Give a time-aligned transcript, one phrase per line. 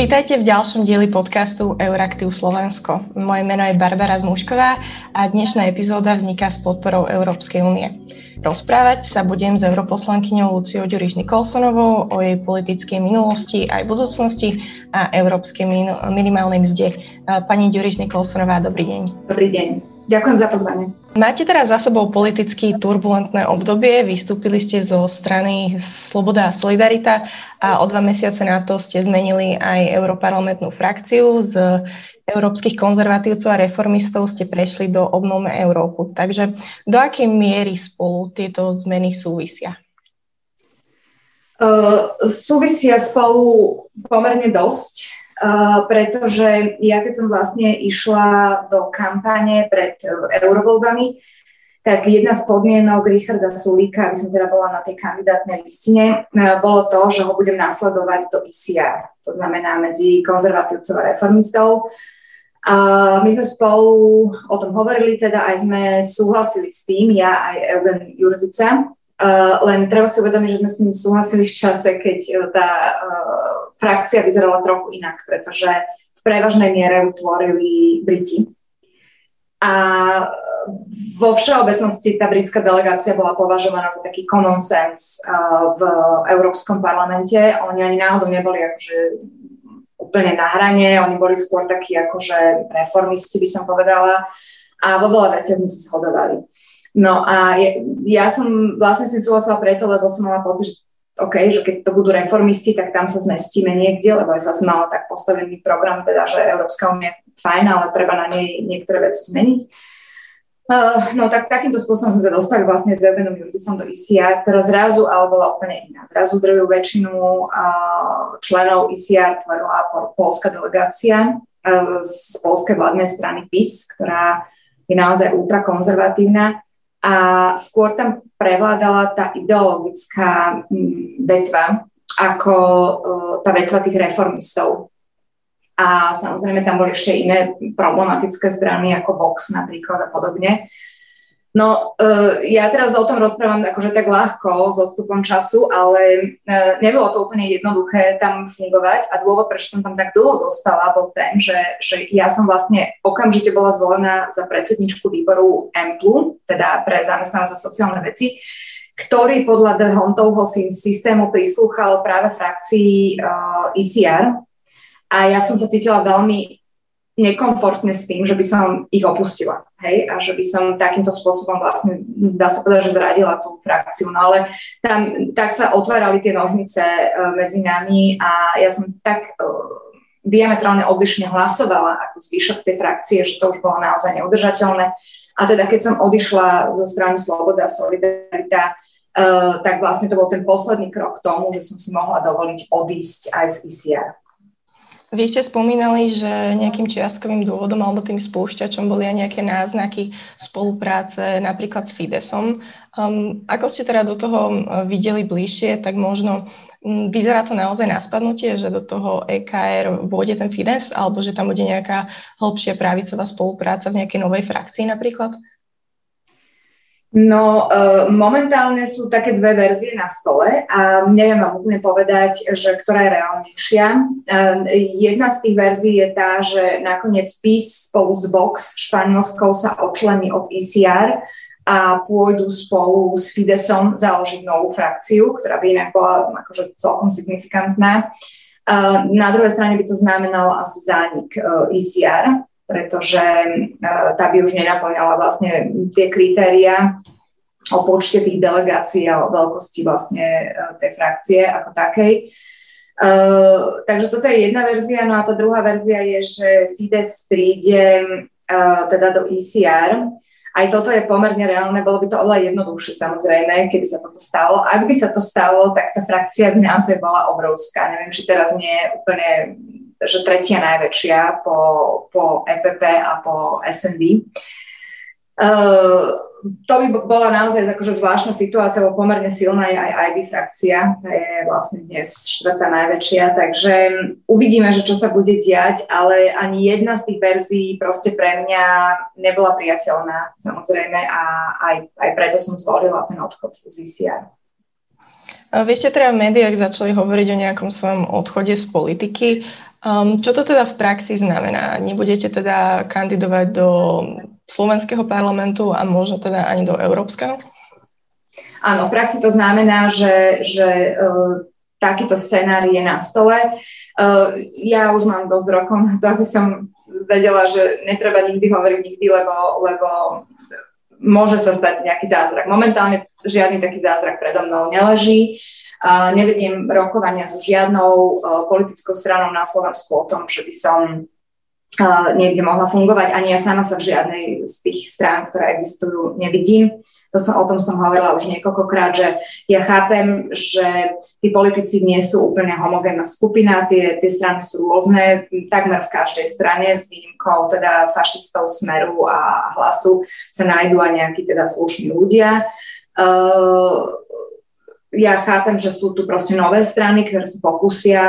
[0.00, 3.04] Vítajte v ďalšom dieli podcastu Euraktiv Slovensko.
[3.20, 4.80] Moje meno je Barbara Zmušková
[5.12, 8.08] a dnešná epizóda vzniká s podporou Európskej únie.
[8.40, 15.12] Rozprávať sa budem s europoslankyňou Luciou Ďuriš Nikolsonovou o jej politickej minulosti aj budúcnosti a
[15.12, 15.68] európskej
[16.08, 16.96] minimálnej mzde.
[17.44, 19.02] Pani Ďuriš Nikolsonová, dobrý deň.
[19.28, 19.89] Dobrý deň.
[20.10, 20.86] Ďakujem za pozvanie.
[21.14, 25.78] Máte teraz za sebou politicky turbulentné obdobie, vystúpili ste zo strany
[26.10, 27.30] Sloboda a Solidarita
[27.62, 31.86] a o dva mesiace na to ste zmenili aj europarlamentnú frakciu z
[32.26, 36.10] európskych konzervatívcov a reformistov ste prešli do obnovme Európu.
[36.10, 36.58] Takže
[36.90, 39.78] do akej miery spolu tieto zmeny súvisia?
[41.60, 45.20] Uh, súvisia spolu pomerne dosť.
[45.40, 51.16] Uh, pretože ja keď som vlastne išla do kampane pred uh, eurovoľbami,
[51.80, 56.60] tak jedna z podmienok Richarda Sulíka, aby som teda bola na tej kandidátnej listine, uh,
[56.60, 61.88] bolo to, že ho budem nasledovať do ICR, to znamená medzi konzervatívcov a reformistov.
[62.60, 62.76] A
[63.24, 68.00] my sme spolu o tom hovorili, teda aj sme súhlasili s tým, ja aj Eugen
[68.12, 68.92] Jurzica,
[69.64, 72.20] len treba si uvedomiť, že sme s ním súhlasili v čase, keď
[72.56, 72.68] tá
[73.80, 75.72] frakcia vyzerala trochu inak, pretože
[76.14, 78.44] v prevažnej miere utvorili Briti.
[79.64, 79.72] A
[81.16, 85.20] vo všeobecnosti tá britská delegácia bola považovaná za taký common sense
[85.76, 85.82] v
[86.28, 87.40] Európskom parlamente.
[87.64, 89.24] Oni ani náhodou neboli akože
[89.96, 94.28] úplne na hrane, oni boli skôr takí akože reformisti, by som povedala.
[94.80, 96.40] A vo veľa veciach sme si shodovali.
[96.96, 97.70] No a ja,
[98.04, 100.74] ja som vlastne s tým súhlasila preto, lebo som mala pocit, že
[101.20, 104.88] OK, že keď to budú reformisti, tak tam sa zmestíme niekde, lebo je zase malo
[104.88, 109.28] tak postavený program, teda, že Európska únia je fajn, ale treba na nej niektoré veci
[109.32, 109.60] zmeniť.
[110.70, 114.62] Uh, no tak takýmto spôsobom sme sa dostali vlastne s Eugenom Jurzicom do ICR, ktorá
[114.62, 116.06] zrazu ale bola úplne iná.
[116.06, 123.90] Zrazu druhú väčšinu uh, členov ICR tvorila polská delegácia uh, z polskej vládnej strany PIS,
[123.90, 124.46] ktorá
[124.86, 126.62] je naozaj ultrakonzervatívna
[127.00, 127.14] a
[127.56, 131.88] skôr tam prevládala tá ideologická mm, vetva
[132.20, 132.54] ako
[133.40, 134.92] tá vetva tých reformistov.
[135.80, 140.68] A samozrejme tam boli ešte iné problematické strany ako Vox napríklad a podobne.
[141.50, 146.78] No, uh, ja teraz o tom rozprávam akože tak ľahko s odstupom času, ale uh,
[146.78, 151.10] nebolo to úplne jednoduché tam fungovať a dôvod, prečo som tam tak dlho zostala, bol
[151.10, 157.02] ten, že, že ja som vlastne okamžite bola zvolená za predsedničku výboru EMPLu, teda pre
[157.02, 158.38] zamestnanosť za sociálne veci,
[158.94, 163.16] ktorý podľa De Hontovho systému prislúchal práve frakcii
[163.74, 164.44] ICR.
[165.10, 166.59] A ja som sa cítila veľmi
[167.18, 169.66] nekomfortne s tým, že by som ich opustila.
[169.80, 172.04] Hej, a že by som takýmto spôsobom vlastne,
[172.36, 174.12] dá sa povedať, že zradila tú frakciu.
[174.12, 174.52] No ale
[174.84, 179.44] tam tak sa otvárali tie nožnice uh, medzi nami a ja som tak uh,
[180.20, 184.92] diametrálne odlišne hlasovala ako zvyšok tej frakcie, že to už bolo naozaj neudržateľné.
[185.40, 190.28] A teda keď som odišla zo strany Sloboda a Solidarita, uh, tak vlastne to bol
[190.28, 194.19] ten posledný krok k tomu, že som si mohla dovoliť odísť aj z ICR.
[195.10, 201.42] Vy ste spomínali, že nejakým čiastkovým dôvodom alebo tým spúšťačom boli aj nejaké náznaky spolupráce
[201.42, 202.62] napríklad s Fidesom.
[202.94, 206.46] Um, ako ste teda do toho um, videli bližšie, tak možno
[206.86, 211.34] um, vyzerá to naozaj na spadnutie, že do toho EKR vôjde ten Fides alebo že
[211.34, 212.06] tam bude nejaká
[212.38, 215.34] hĺbšia pravicová spolupráca v nejakej novej frakcii napríklad?
[217.10, 222.78] No, uh, momentálne sú také dve verzie na stole a neviem vám úplne povedať, že
[222.78, 223.86] ktorá je reálnejšia.
[224.30, 224.62] Uh,
[224.94, 230.30] jedna z tých verzií je tá, že nakoniec PIS spolu s Vox Španielskou sa odčlení
[230.30, 231.18] od ECR
[231.66, 238.14] a pôjdu spolu s Fidesom založiť novú frakciu, ktorá by inak bola akože celkom signifikantná.
[238.70, 241.34] Uh, na druhej strane by to znamenalo asi zánik
[241.74, 247.02] ECR, pretože uh, tá by už nenaplňala vlastne tie kritéria
[247.74, 252.30] o počte tých delegácií a o veľkosti vlastne uh, tej frakcie ako takej.
[253.00, 258.06] Uh, takže toto je jedna verzia, no a tá druhá verzia je, že Fides príde
[258.06, 260.20] uh, teda do ECR.
[260.50, 264.66] Aj toto je pomerne reálne, bolo by to oveľa jednoduchšie samozrejme, keby sa toto stalo.
[264.66, 267.86] Ak by sa to stalo, tak tá frakcia by naozaj bola obrovská.
[267.86, 269.28] Neviem, či teraz nie je úplne
[270.00, 271.58] že tretia najväčšia po,
[272.08, 274.24] po EPP a po SND.
[275.40, 276.16] Uh,
[276.68, 281.10] to by bola naozaj akože zvláštna situácia, lebo pomerne silná je aj ID frakcia, tá
[281.12, 283.74] je vlastne dnes štvrtá najväčšia, takže
[284.24, 288.64] uvidíme, že čo sa bude diať, ale ani jedna z tých verzií proste pre mňa
[289.20, 291.22] nebola priateľná, samozrejme, a
[291.60, 294.24] aj, aj preto som zvolila ten odchod z ICR.
[295.50, 299.42] Vy ste teda v médiách začali hovoriť o nejakom svojom odchode z politiky.
[299.80, 301.80] Um, čo to teda v praxi znamená?
[301.80, 303.68] Nebudete teda kandidovať do
[304.44, 307.40] slovenského parlamentu a možno teda ani do európskeho?
[308.60, 310.68] Áno, v praxi to znamená, že, že
[311.00, 311.48] uh,
[311.80, 313.56] takýto scenár je na stole.
[313.96, 316.68] Uh, ja už mám dosť rokov na to, aby som
[317.08, 319.88] vedela, že netreba nikdy hovoriť nikdy, lebo, lebo
[321.00, 322.44] môže sa stať nejaký zázrak.
[322.52, 325.40] Momentálne žiadny taký zázrak predo mnou neleží.
[325.40, 330.80] Uh, nevediem rokovania so žiadnou uh, politickou stranou na Slovensku o tom, že by som
[331.80, 333.16] uh, niekde mohla fungovať.
[333.16, 336.84] Ani ja sama sa v žiadnej z tých strán, ktoré existujú, nevidím.
[337.10, 339.18] To som, o tom som hovorila už niekoľkokrát, že
[339.50, 345.26] ja chápem, že tí politici nie sú úplne homogénna skupina, tie, tie strany sú rôzne,
[345.50, 351.26] takmer v každej strane s výnimkou teda fašistov Smeru a hlasu sa nájdú aj nejakí
[351.26, 352.46] teda slušní ľudia.
[352.94, 353.90] Uh,
[354.90, 358.02] ja chápem, že sú tu proste nové strany, ktoré sa pokusia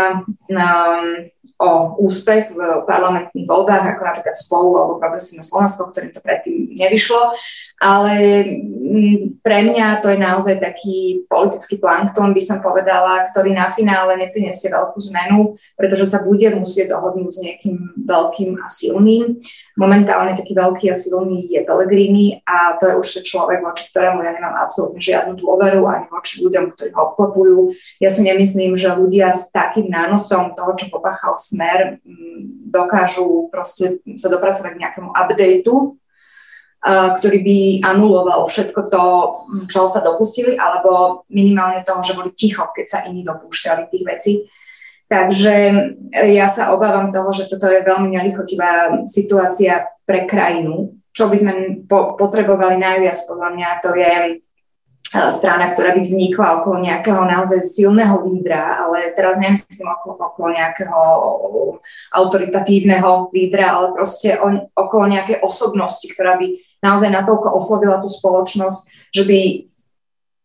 [0.49, 1.29] um,
[1.61, 2.59] o úspech v
[2.89, 7.37] parlamentných voľbách, ako napríklad spolu alebo progresívne Slovensko, ktorým to predtým nevyšlo.
[7.81, 8.13] Ale
[8.45, 14.17] mm, pre mňa to je naozaj taký politický plankton, by som povedala, ktorý na finále
[14.17, 19.41] neprinesie veľkú zmenu, pretože sa bude musieť dohodnúť s niekým veľkým a silným.
[19.77, 24.33] Momentálne taký veľký a silný je Pellegrini a to je už človek, voči ktorému ja
[24.37, 27.59] nemám absolútne žiadnu dôveru ani voči ľuďom, ktorí ho obklopujú.
[27.97, 31.99] Ja si nemyslím, že ľudia s takým nánosom toho, čo popáchal smer
[32.71, 35.99] dokážu proste sa dopracovať k nejakému updateu,
[36.81, 39.05] ktorý by anuloval všetko to,
[39.69, 44.33] čo sa dopustili, alebo minimálne toho, že boli ticho, keď sa iní dopúšťali tých vecí.
[45.11, 45.55] Takže
[46.31, 50.95] ja sa obávam toho, že toto je veľmi nelichotivá situácia pre krajinu.
[51.11, 54.13] Čo by sme po- potrebovali najviac, podľa mňa, to je
[55.11, 60.99] strana, ktorá by vznikla okolo nejakého naozaj silného lídra, ale teraz nemyslím okolo, okolo nejakého
[62.15, 69.11] autoritatívneho lídra, ale proste on, okolo nejakej osobnosti, ktorá by naozaj natoľko oslovila tú spoločnosť,
[69.11, 69.39] že by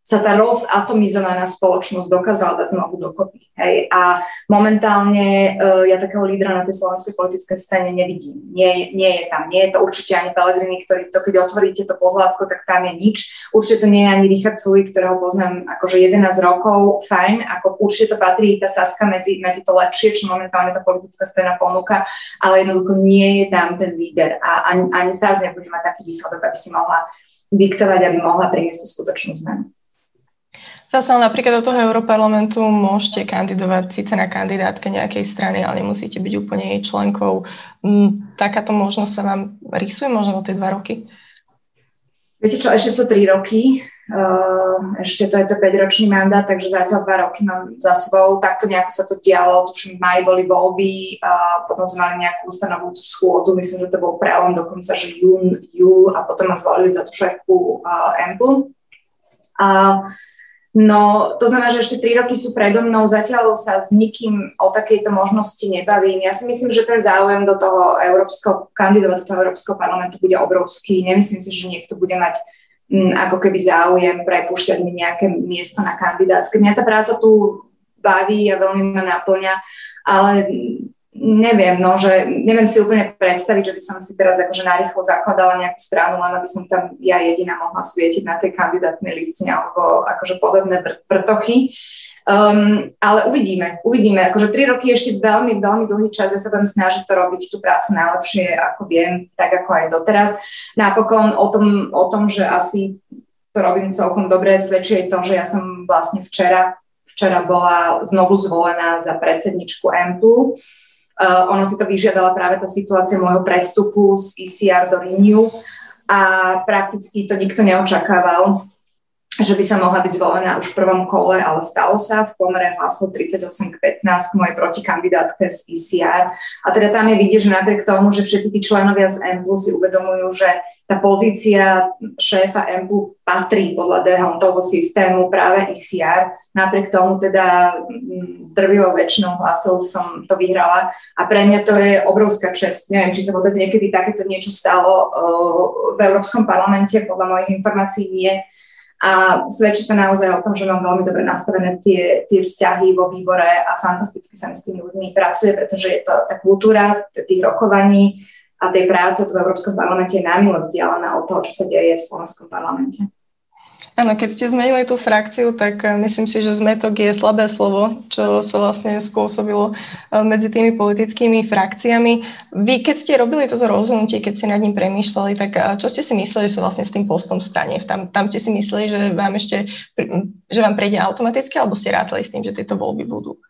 [0.07, 3.51] sa tá rozatomizovaná spoločnosť dokázala dať znovu dokopy.
[3.59, 3.91] Hej.
[3.91, 8.39] A momentálne uh, ja takého lídra na tej slovenskej politickej scéne nevidím.
[8.55, 9.51] Nie, nie je tam.
[9.51, 12.95] Nie je to určite ani Pelegrini, ktorý to, keď otvoríte to pozlátko, tak tam je
[12.95, 13.17] nič.
[13.51, 17.03] Určite to nie je ani Richard Sulik, ktorého poznám akože 11 rokov.
[17.11, 21.27] Fajn, ako určite to patrí tá Saska medzi, medzi to lepšie, čo momentálne tá politická
[21.27, 22.07] scéna ponúka,
[22.39, 26.47] ale jednoducho nie je tam ten líder a ani, ani sa nebude mať taký výsledok,
[26.47, 27.11] aby si mohla
[27.51, 29.76] diktovať, aby mohla priniesť tú skutočnú zmenu.
[30.87, 36.33] Zase napríklad do toho Európarlamentu môžete kandidovať síce na kandidátke nejakej strany, ale nemusíte byť
[36.39, 37.43] úplne jej členkou.
[37.83, 41.11] Mm, takáto možnosť sa vám rysuje možno tie dva roky?
[42.39, 43.83] Viete čo, ešte sú tri roky,
[44.15, 48.39] uh, ešte to je to 5-ročný mandát, takže zatiaľ dva roky mám za sebou.
[48.39, 51.19] Takto nejako sa to dialo, tuším, v maji boli voľby,
[51.67, 56.15] potom sme mali nejakú ustanovujúcu schôdzu, myslím, že to bol prelom dokonca, že jún, júl
[56.15, 58.71] a potom ma zvolili za tú šéfku uh, Ample.
[59.57, 60.07] Uh,
[60.77, 64.69] No, to znamená, že ešte tri roky sú predo mnou, zatiaľ sa s nikým o
[64.69, 66.21] takejto možnosti nebavím.
[66.21, 70.37] Ja si myslím, že ten záujem do toho európskeho, kandidovať do toho európskeho parlamentu bude
[70.37, 71.01] obrovský.
[71.01, 72.37] Nemyslím si, že niekto bude mať
[72.93, 76.61] m, mm, ako keby záujem prepúšťať mi nejaké miesto na kandidátke.
[76.61, 77.65] Mňa tá práca tu
[78.05, 79.55] baví a veľmi ma naplňa,
[80.05, 80.45] ale
[81.21, 85.59] neviem, no, že neviem si úplne predstaviť, že by som si teraz akože narýchlo zakladala
[85.59, 90.05] nejakú stranu, len aby som tam ja jediná mohla svietiť na tej kandidátnej listine alebo
[90.05, 91.75] akože podobné prtochy.
[92.27, 94.19] Um, ale uvidíme, uvidíme.
[94.27, 96.35] Akože tri roky ešte veľmi, veľmi dlhý čas.
[96.35, 100.31] Ja sa budem snažiť to robiť, tú prácu najlepšie, ako viem, tak ako aj doteraz.
[100.75, 102.99] Napokon o tom, o tom že asi
[103.55, 106.77] to robím celkom dobre, svedčí to, že ja som vlastne včera,
[107.09, 110.59] včera bola znovu zvolená za predsedničku EMPLu
[111.17, 115.49] Uh, ono si to vyžiadala práve tá situácia môjho prestupu z ECR do Renew
[116.05, 116.21] a
[116.69, 118.69] prakticky to nikto neočakával,
[119.37, 122.73] že by sa mohla byť zvolená už v prvom kole, ale stalo sa v pomere
[122.77, 126.33] hlasov 38 k 15 k mojej protikandidátke z ECR.
[126.37, 129.77] A teda tam je vidieť, že napriek tomu, že všetci tí členovia z M si
[129.77, 130.49] uvedomujú, že
[130.87, 136.31] tá pozícia šéfa MPU patrí podľa Dehontovho systému práve ICR.
[136.55, 141.99] Napriek tomu teda mm, drvivou väčšinou hlasov som to vyhrala a pre mňa to je
[142.07, 142.95] obrovská čest.
[142.95, 145.11] Neviem, či sa vôbec niekedy takéto niečo stalo
[145.99, 148.33] v Európskom parlamente, podľa mojich informácií nie.
[148.97, 153.13] A svedčí to naozaj o tom, že mám veľmi dobre nastavené tie, tie vzťahy vo
[153.13, 157.45] výbore a fantasticky sa mi s tými ľuďmi pracuje, pretože je to tá kultúra tých
[157.45, 158.25] rokovaní,
[158.57, 162.01] a tej práce tu v Európskom parlamente je námilo vzdialená od toho, čo sa deje
[162.01, 163.05] v Slovenskom parlamente.
[163.97, 168.05] Áno, keď ste zmenili tú frakciu, tak eh, myslím si, že zmetok je slabé slovo,
[168.13, 172.13] čo sa vlastne spôsobilo eh, medzi tými politickými frakciami.
[172.61, 176.05] Vy, keď ste robili toto rozhodnutie, keď ste nad ním premýšľali, tak eh, čo ste
[176.05, 177.81] si mysleli, že sa vlastne s tým postom stane?
[177.89, 179.65] Tam, tam ste si mysleli, že vám ešte,
[180.53, 183.41] že vám prejde automaticky, alebo ste rátali s tým, že tieto voľby budú?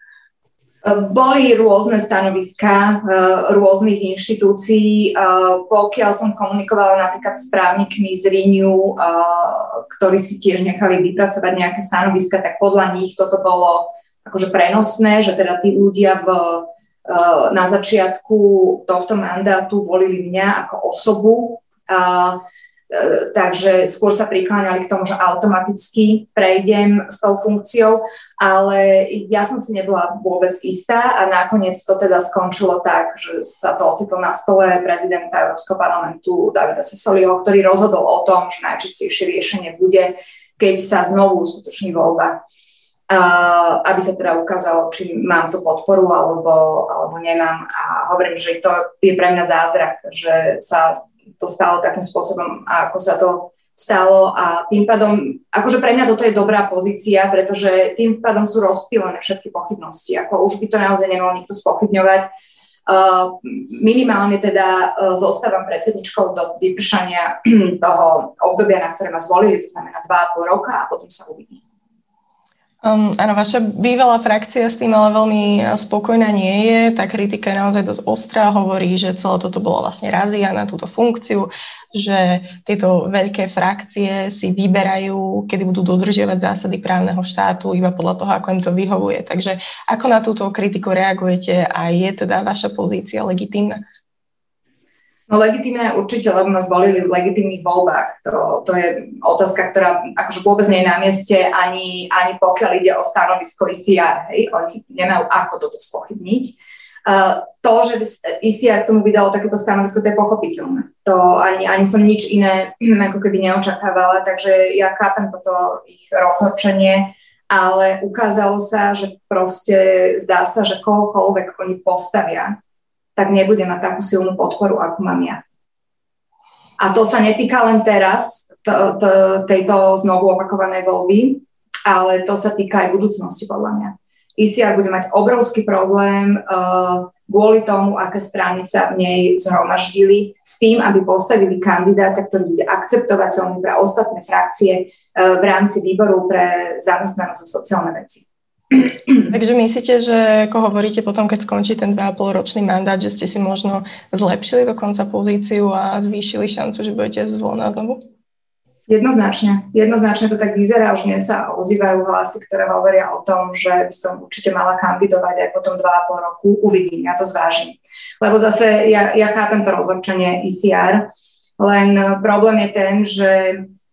[0.86, 3.02] Boli rôzne stanoviska
[3.50, 5.18] rôznych inštitúcií.
[5.66, 8.94] Pokiaľ som komunikovala napríklad s právnikmi z Riniu,
[9.98, 13.90] ktorí si tiež nechali vypracovať nejaké stanoviska, tak podľa nich toto bolo
[14.30, 16.28] akože prenosné, že teda tí ľudia v,
[17.50, 18.38] na začiatku
[18.86, 21.34] tohto mandátu volili mňa ako osobu.
[22.86, 28.06] E, takže skôr sa prikláňali k tomu, že automaticky prejdem s tou funkciou,
[28.38, 33.74] ale ja som si nebola vôbec istá a nakoniec to teda skončilo tak, že sa
[33.74, 39.34] to ocitlo na stole prezidenta Európskeho parlamentu Davida Sesoliho, ktorý rozhodol o tom, že najčistejšie
[39.34, 40.22] riešenie bude,
[40.54, 42.46] keď sa znovu uskutoční voľba.
[43.06, 47.62] Uh, aby sa teda ukázalo, či mám tú podporu alebo, alebo nemám.
[47.70, 50.90] A hovorím, že to je pre mňa zázrak, že sa
[51.36, 56.24] to stalo takým spôsobom, ako sa to stalo a tým pádom, akože pre mňa toto
[56.24, 61.08] je dobrá pozícia, pretože tým pádom sú rozpílené všetky pochybnosti, ako už by to naozaj
[61.12, 62.32] nemal nikto spochybňovať.
[63.68, 67.42] Minimálne teda uh, zostávam predsedničkou do vypršania
[67.84, 71.65] toho obdobia, na ktoré ma zvolili, to znamená 2,5 roka a potom sa uvidí.
[72.84, 76.80] Um, áno, vaša bývalá frakcia s tým ale veľmi eh, spokojná nie je.
[76.92, 78.52] Tá kritika je naozaj dosť ostrá.
[78.52, 81.48] Hovorí, že celé toto bolo vlastne razia na túto funkciu,
[81.90, 88.30] že tieto veľké frakcie si vyberajú, kedy budú dodržiavať zásady právneho štátu iba podľa toho,
[88.36, 89.24] ako im to vyhovuje.
[89.24, 89.56] Takže
[89.88, 93.82] ako na túto kritiku reagujete a je teda vaša pozícia legitímna?
[95.26, 98.22] No legitimné určite, lebo nás volili v legitimných voľbách.
[98.30, 102.94] To, to je otázka, ktorá akože vôbec nie je na mieste, ani, ani pokiaľ ide
[102.94, 104.30] o stanovisko ICR.
[104.30, 104.54] Hej?
[104.54, 106.44] Oni nemajú ako toto spochybniť.
[107.06, 110.94] Uh, to, že ICR k tomu vydalo takéto stanovisko, to je pochopiteľné.
[111.10, 112.78] To ani, ani som nič iné
[113.10, 117.18] ako keby neočakávala, takže ja chápem toto ich rozhorčenie,
[117.50, 119.78] ale ukázalo sa, že proste
[120.22, 122.62] zdá sa, že kohokoľvek oni postavia
[123.16, 125.36] tak nebude mať takú silnú podporu, ako mám ja.
[126.76, 129.08] A to sa netýka len teraz, to, to,
[129.48, 131.40] tejto znovu opakovanej voľby,
[131.88, 133.90] ale to sa týka aj budúcnosti, podľa mňa.
[134.36, 140.60] ICR bude mať obrovský problém uh, kvôli tomu, aké strany sa v nej zhromaždili, s
[140.60, 146.76] tým, aby postavili kandidáta, ktorý bude akceptovateľný pre ostatné frakcie uh, v rámci výboru pre
[146.84, 148.28] zamestnanosť a sociálne veci.
[149.34, 150.18] Takže myslíte, že
[150.50, 155.06] ako hovoríte potom, keď skončí ten 2,5 ročný mandát, že ste si možno zlepšili dokonca
[155.06, 158.02] pozíciu a zvýšili šancu, že budete zvolená znovu?
[158.86, 159.66] Jednoznačne.
[159.74, 160.94] Jednoznačne to tak vyzerá.
[160.94, 165.48] Už mne sa ozývajú hlasy, ktoré hovoria o tom, že som určite mala kandidovať aj
[165.54, 166.48] potom 2,5 roku.
[166.62, 167.74] Uvidím, ja to zvážim.
[168.22, 171.10] Lebo zase ja, ja chápem to rozhodčenie ICR,
[171.58, 173.30] len problém je ten, že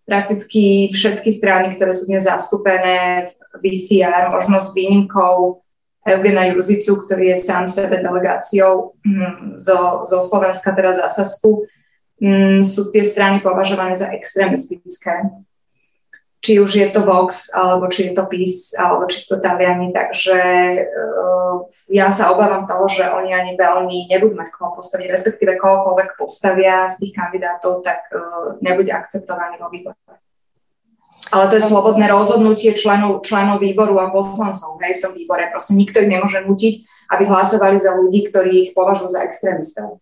[0.06, 5.62] prakticky všetky strany, ktoré sú dnes zastúpené v VCR, možno s výnimkou
[6.04, 11.64] Eugena Jurzicu, ktorý je sám sebe delegáciou mm, zo, zo Slovenska, teda za Sasku,
[12.20, 15.32] mm, sú tie strany považované za extrémistické
[16.44, 20.36] či už je to Vox, alebo či je to PIS, alebo čisto Taliani, takže
[20.84, 26.20] uh, ja sa obávam toho, že oni ani veľmi nebudú mať koho postaviť, respektíve kohokoľvek
[26.20, 29.96] postavia z tých kandidátov, tak uh, nebude akceptovaný vo výbore.
[31.34, 35.50] Ale to je slobodné rozhodnutie členov, členov výboru a poslancov hej, v tom výbore.
[35.50, 36.74] Proste nikto ich nemôže nutiť,
[37.10, 39.98] aby hlasovali za ľudí, ktorí ich považujú za extrémistov.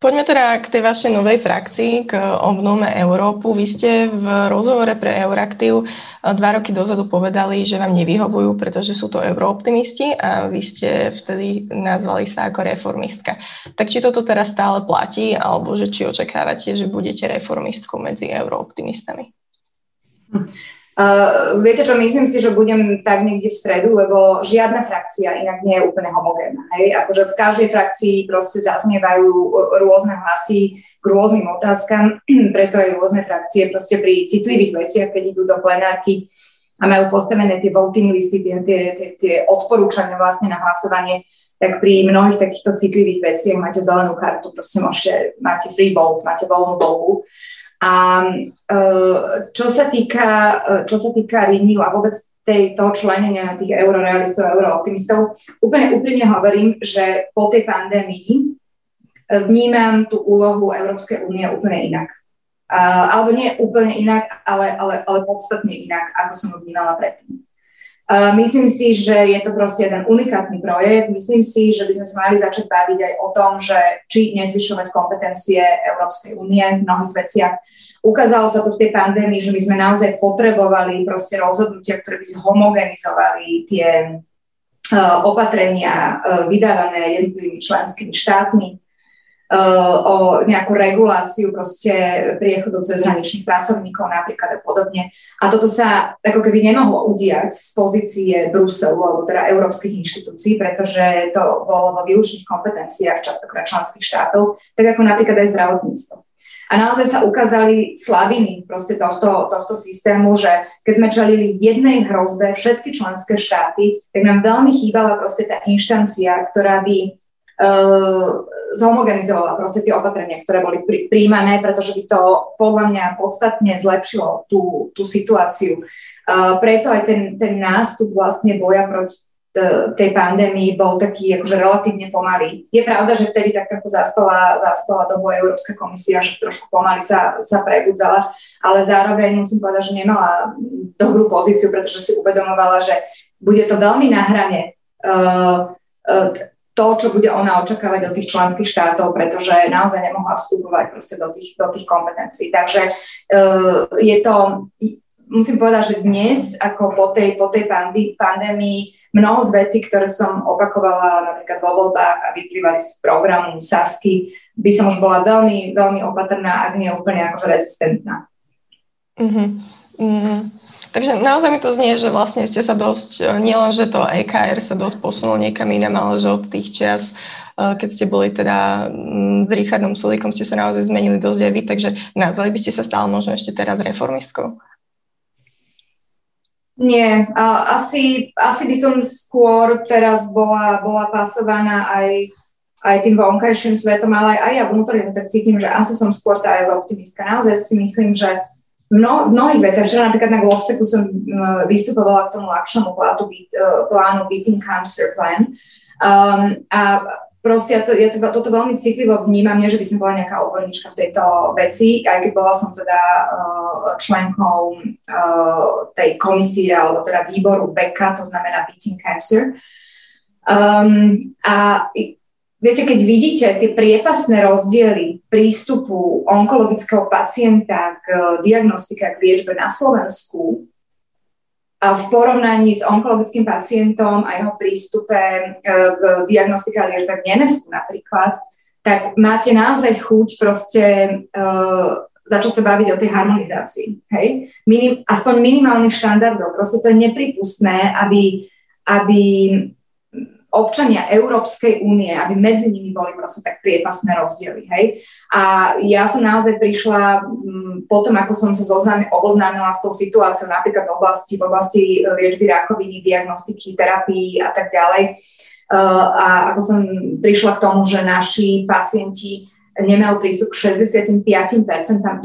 [0.00, 3.52] Poďme teda k tej vašej novej frakcii, k obnome Európu.
[3.52, 5.88] Vy ste v rozhovore pre Euraktiv eh,
[6.24, 11.68] dva roky dozadu povedali, že vám nevyhovujú, pretože sú to eurooptimisti a vy ste vtedy
[11.68, 13.36] nazvali sa ako reformistka.
[13.76, 19.28] Tak či toto teraz stále platí, alebo že či očakávate, že budete reformistkou medzi eurooptimistami?
[20.32, 20.79] Hm.
[20.98, 25.62] Uh, viete čo, myslím si, že budem tak niekde v stredu, lebo žiadna frakcia inak
[25.62, 26.66] nie je úplne homogénna.
[26.76, 26.98] Hej?
[27.06, 29.30] Akože v každej frakcii proste zaznievajú
[29.80, 32.18] rôzne hlasy k rôznym otázkam,
[32.54, 36.26] preto aj rôzne frakcie proste pri citlivých veciach, keď idú do plenárky
[36.80, 41.28] a majú postavené tie voting listy, tie, tie, tie, tie odporúčania vlastne na hlasovanie,
[41.60, 46.48] tak pri mnohých takýchto citlivých veciach máte zelenú kartu, proste môžete, máte free vote, máte
[46.48, 47.12] voľnú voľbu.
[47.80, 47.92] A
[48.28, 48.76] e,
[49.56, 50.26] čo sa týka,
[50.60, 52.12] e, čo sa týka Renew a vôbec
[52.44, 58.42] tej, toho členenia tých eurorealistov eurooptimistov, úplne úprimne hovorím, že po tej pandémii e,
[59.48, 62.08] vnímam tú úlohu Európskej únie úplne inak.
[62.70, 67.42] Uh, alebo nie úplne inak, ale, ale, ale podstatne inak, ako som ho vnímala predtým.
[68.10, 71.14] Myslím si, že je to proste jeden unikátny projekt.
[71.14, 73.78] Myslím si, že by sme sa mali začať baviť aj o tom, že
[74.10, 77.54] či nezvyšovať kompetencie Európskej únie v mnohých veciach.
[78.02, 82.26] Ukázalo sa to v tej pandémii, že my sme naozaj potrebovali proste rozhodnutia, ktoré by
[82.34, 83.88] zhomogenizovali tie
[84.18, 88.68] uh, opatrenia uh, vydávané jednotlivými členskými štátmi
[89.50, 91.92] o nejakú reguláciu proste
[92.38, 95.10] priechodov cez hraničných pracovníkov napríklad a podobne.
[95.42, 101.34] A toto sa ako keby nemohlo udiať z pozície Bruselu alebo teda európskych inštitúcií, pretože
[101.34, 106.16] to bolo vo výlučných kompetenciách častokrát členských štátov, tak ako napríklad aj zdravotníctvo.
[106.70, 112.54] A naozaj sa ukázali slabiny proste tohto, tohto systému, že keď sme čelili jednej hrozbe
[112.54, 117.19] všetky členské štáty, tak nám veľmi chýbala proste tá inštancia, ktorá by
[118.74, 122.20] zhomogenizovala proste tie opatrenia, ktoré boli prí, príjmané, pretože by to
[122.56, 125.84] podľa mňa podstatne zlepšilo tú, tú situáciu.
[126.30, 129.26] Uh, preto aj ten, ten nástup vlastne boja proti
[129.98, 132.70] tej pandémii bol taký akože relatívne pomalý.
[132.70, 137.42] Je pravda, že vtedy tak trochu zaspala, zaspala dobu Európska komisia, že trošku pomaly sa,
[137.42, 138.30] sa prebudzala,
[138.62, 140.54] ale zároveň musím povedať, že nemala
[140.94, 142.94] dobrú pozíciu, pretože si uvedomovala, že
[143.42, 145.74] bude to veľmi na hrane uh,
[146.74, 151.28] to, čo bude ona očakávať od tých členských štátov, pretože naozaj nemohla vstupovať proste do
[151.34, 152.48] tých, do tých kompetencií.
[152.54, 154.34] Takže uh, je to,
[155.30, 160.06] musím povedať, že dnes, ako po tej, po tej pandé- pandémii, mnoho z vecí, ktoré
[160.06, 165.74] som opakovala napríklad vo voľbách a vyplývali z programu SASky, by som už bola veľmi,
[165.74, 168.30] veľmi opatrná, ak nie úplne akože rezistentná.
[169.18, 169.48] Mm-hmm.
[169.98, 170.38] Mm-hmm.
[170.90, 174.58] Takže naozaj mi to znie, že vlastne ste sa dosť, e, nielen, že to EKR
[174.58, 177.14] sa dosť posunulo niekam inam, ale že od tých čias,
[177.54, 181.52] e, keď ste boli teda mm, s Richardom Sulíkom, ste sa naozaj zmenili dosť aj
[181.54, 184.58] vy, takže nazvali by ste sa stále možno ešte teraz reformistkou?
[186.80, 192.32] Nie, asi, asi by som skôr teraz bola, bola pasovaná aj,
[192.80, 196.56] aj tým vonkajším svetom, ale aj ja vnútorne tak cítim, že asi som skôr tá
[196.64, 197.20] eurooptimistka.
[197.20, 198.32] Naozaj si myslím, že
[198.90, 199.86] mno, mnohých veciach.
[199.86, 201.06] Včera napríklad na Globseku som
[201.70, 203.30] vystupovala k tomu akčnému plánu,
[203.86, 205.54] plánu Beating Cancer Plan.
[206.00, 207.04] Um, a
[207.40, 210.42] proste ja, to, ja to, toto veľmi citlivo vnímam, nie že by som bola nejaká
[210.44, 211.22] odborníčka v tejto
[211.56, 213.00] veci, aj keď bola som teda
[213.30, 219.56] uh, členkou uh, tej komisie alebo teda výboru BECA, to znamená Beating Cancer.
[220.48, 221.88] Um, a
[222.60, 229.72] Viete, keď vidíte tie priepasné rozdiely prístupu onkologického pacienta k eh, diagnostike k liečbe na
[229.72, 230.68] Slovensku
[231.80, 237.26] a v porovnaní s onkologickým pacientom a jeho prístupe eh, k diagnostike a liečbe v
[237.32, 238.36] Nemecku napríklad,
[238.84, 240.84] tak máte naozaj chuť proste
[241.36, 243.88] uh, začať sa baviť o tej harmonizácii.
[244.08, 244.56] Hej?
[244.64, 246.56] Minim, aspoň minimálnych štandardov.
[246.56, 248.48] Proste to je nepripustné, aby,
[248.88, 249.22] aby
[250.50, 254.66] občania Európskej únie, aby medzi nimi boli proste tak priepasné rozdiely.
[254.66, 254.84] Hej?
[255.30, 260.50] A ja som naozaj prišla m, potom, ako som sa zoznámi, oboznámila s tou situáciou
[260.50, 265.22] napríklad v oblasti, v oblasti e, liečby rakoviny, diagnostiky, terapii a tak ďalej.
[265.70, 266.78] Uh, a ako som
[267.22, 269.46] prišla k tomu, že naši pacienti
[269.78, 271.22] nemajú prístup k 65%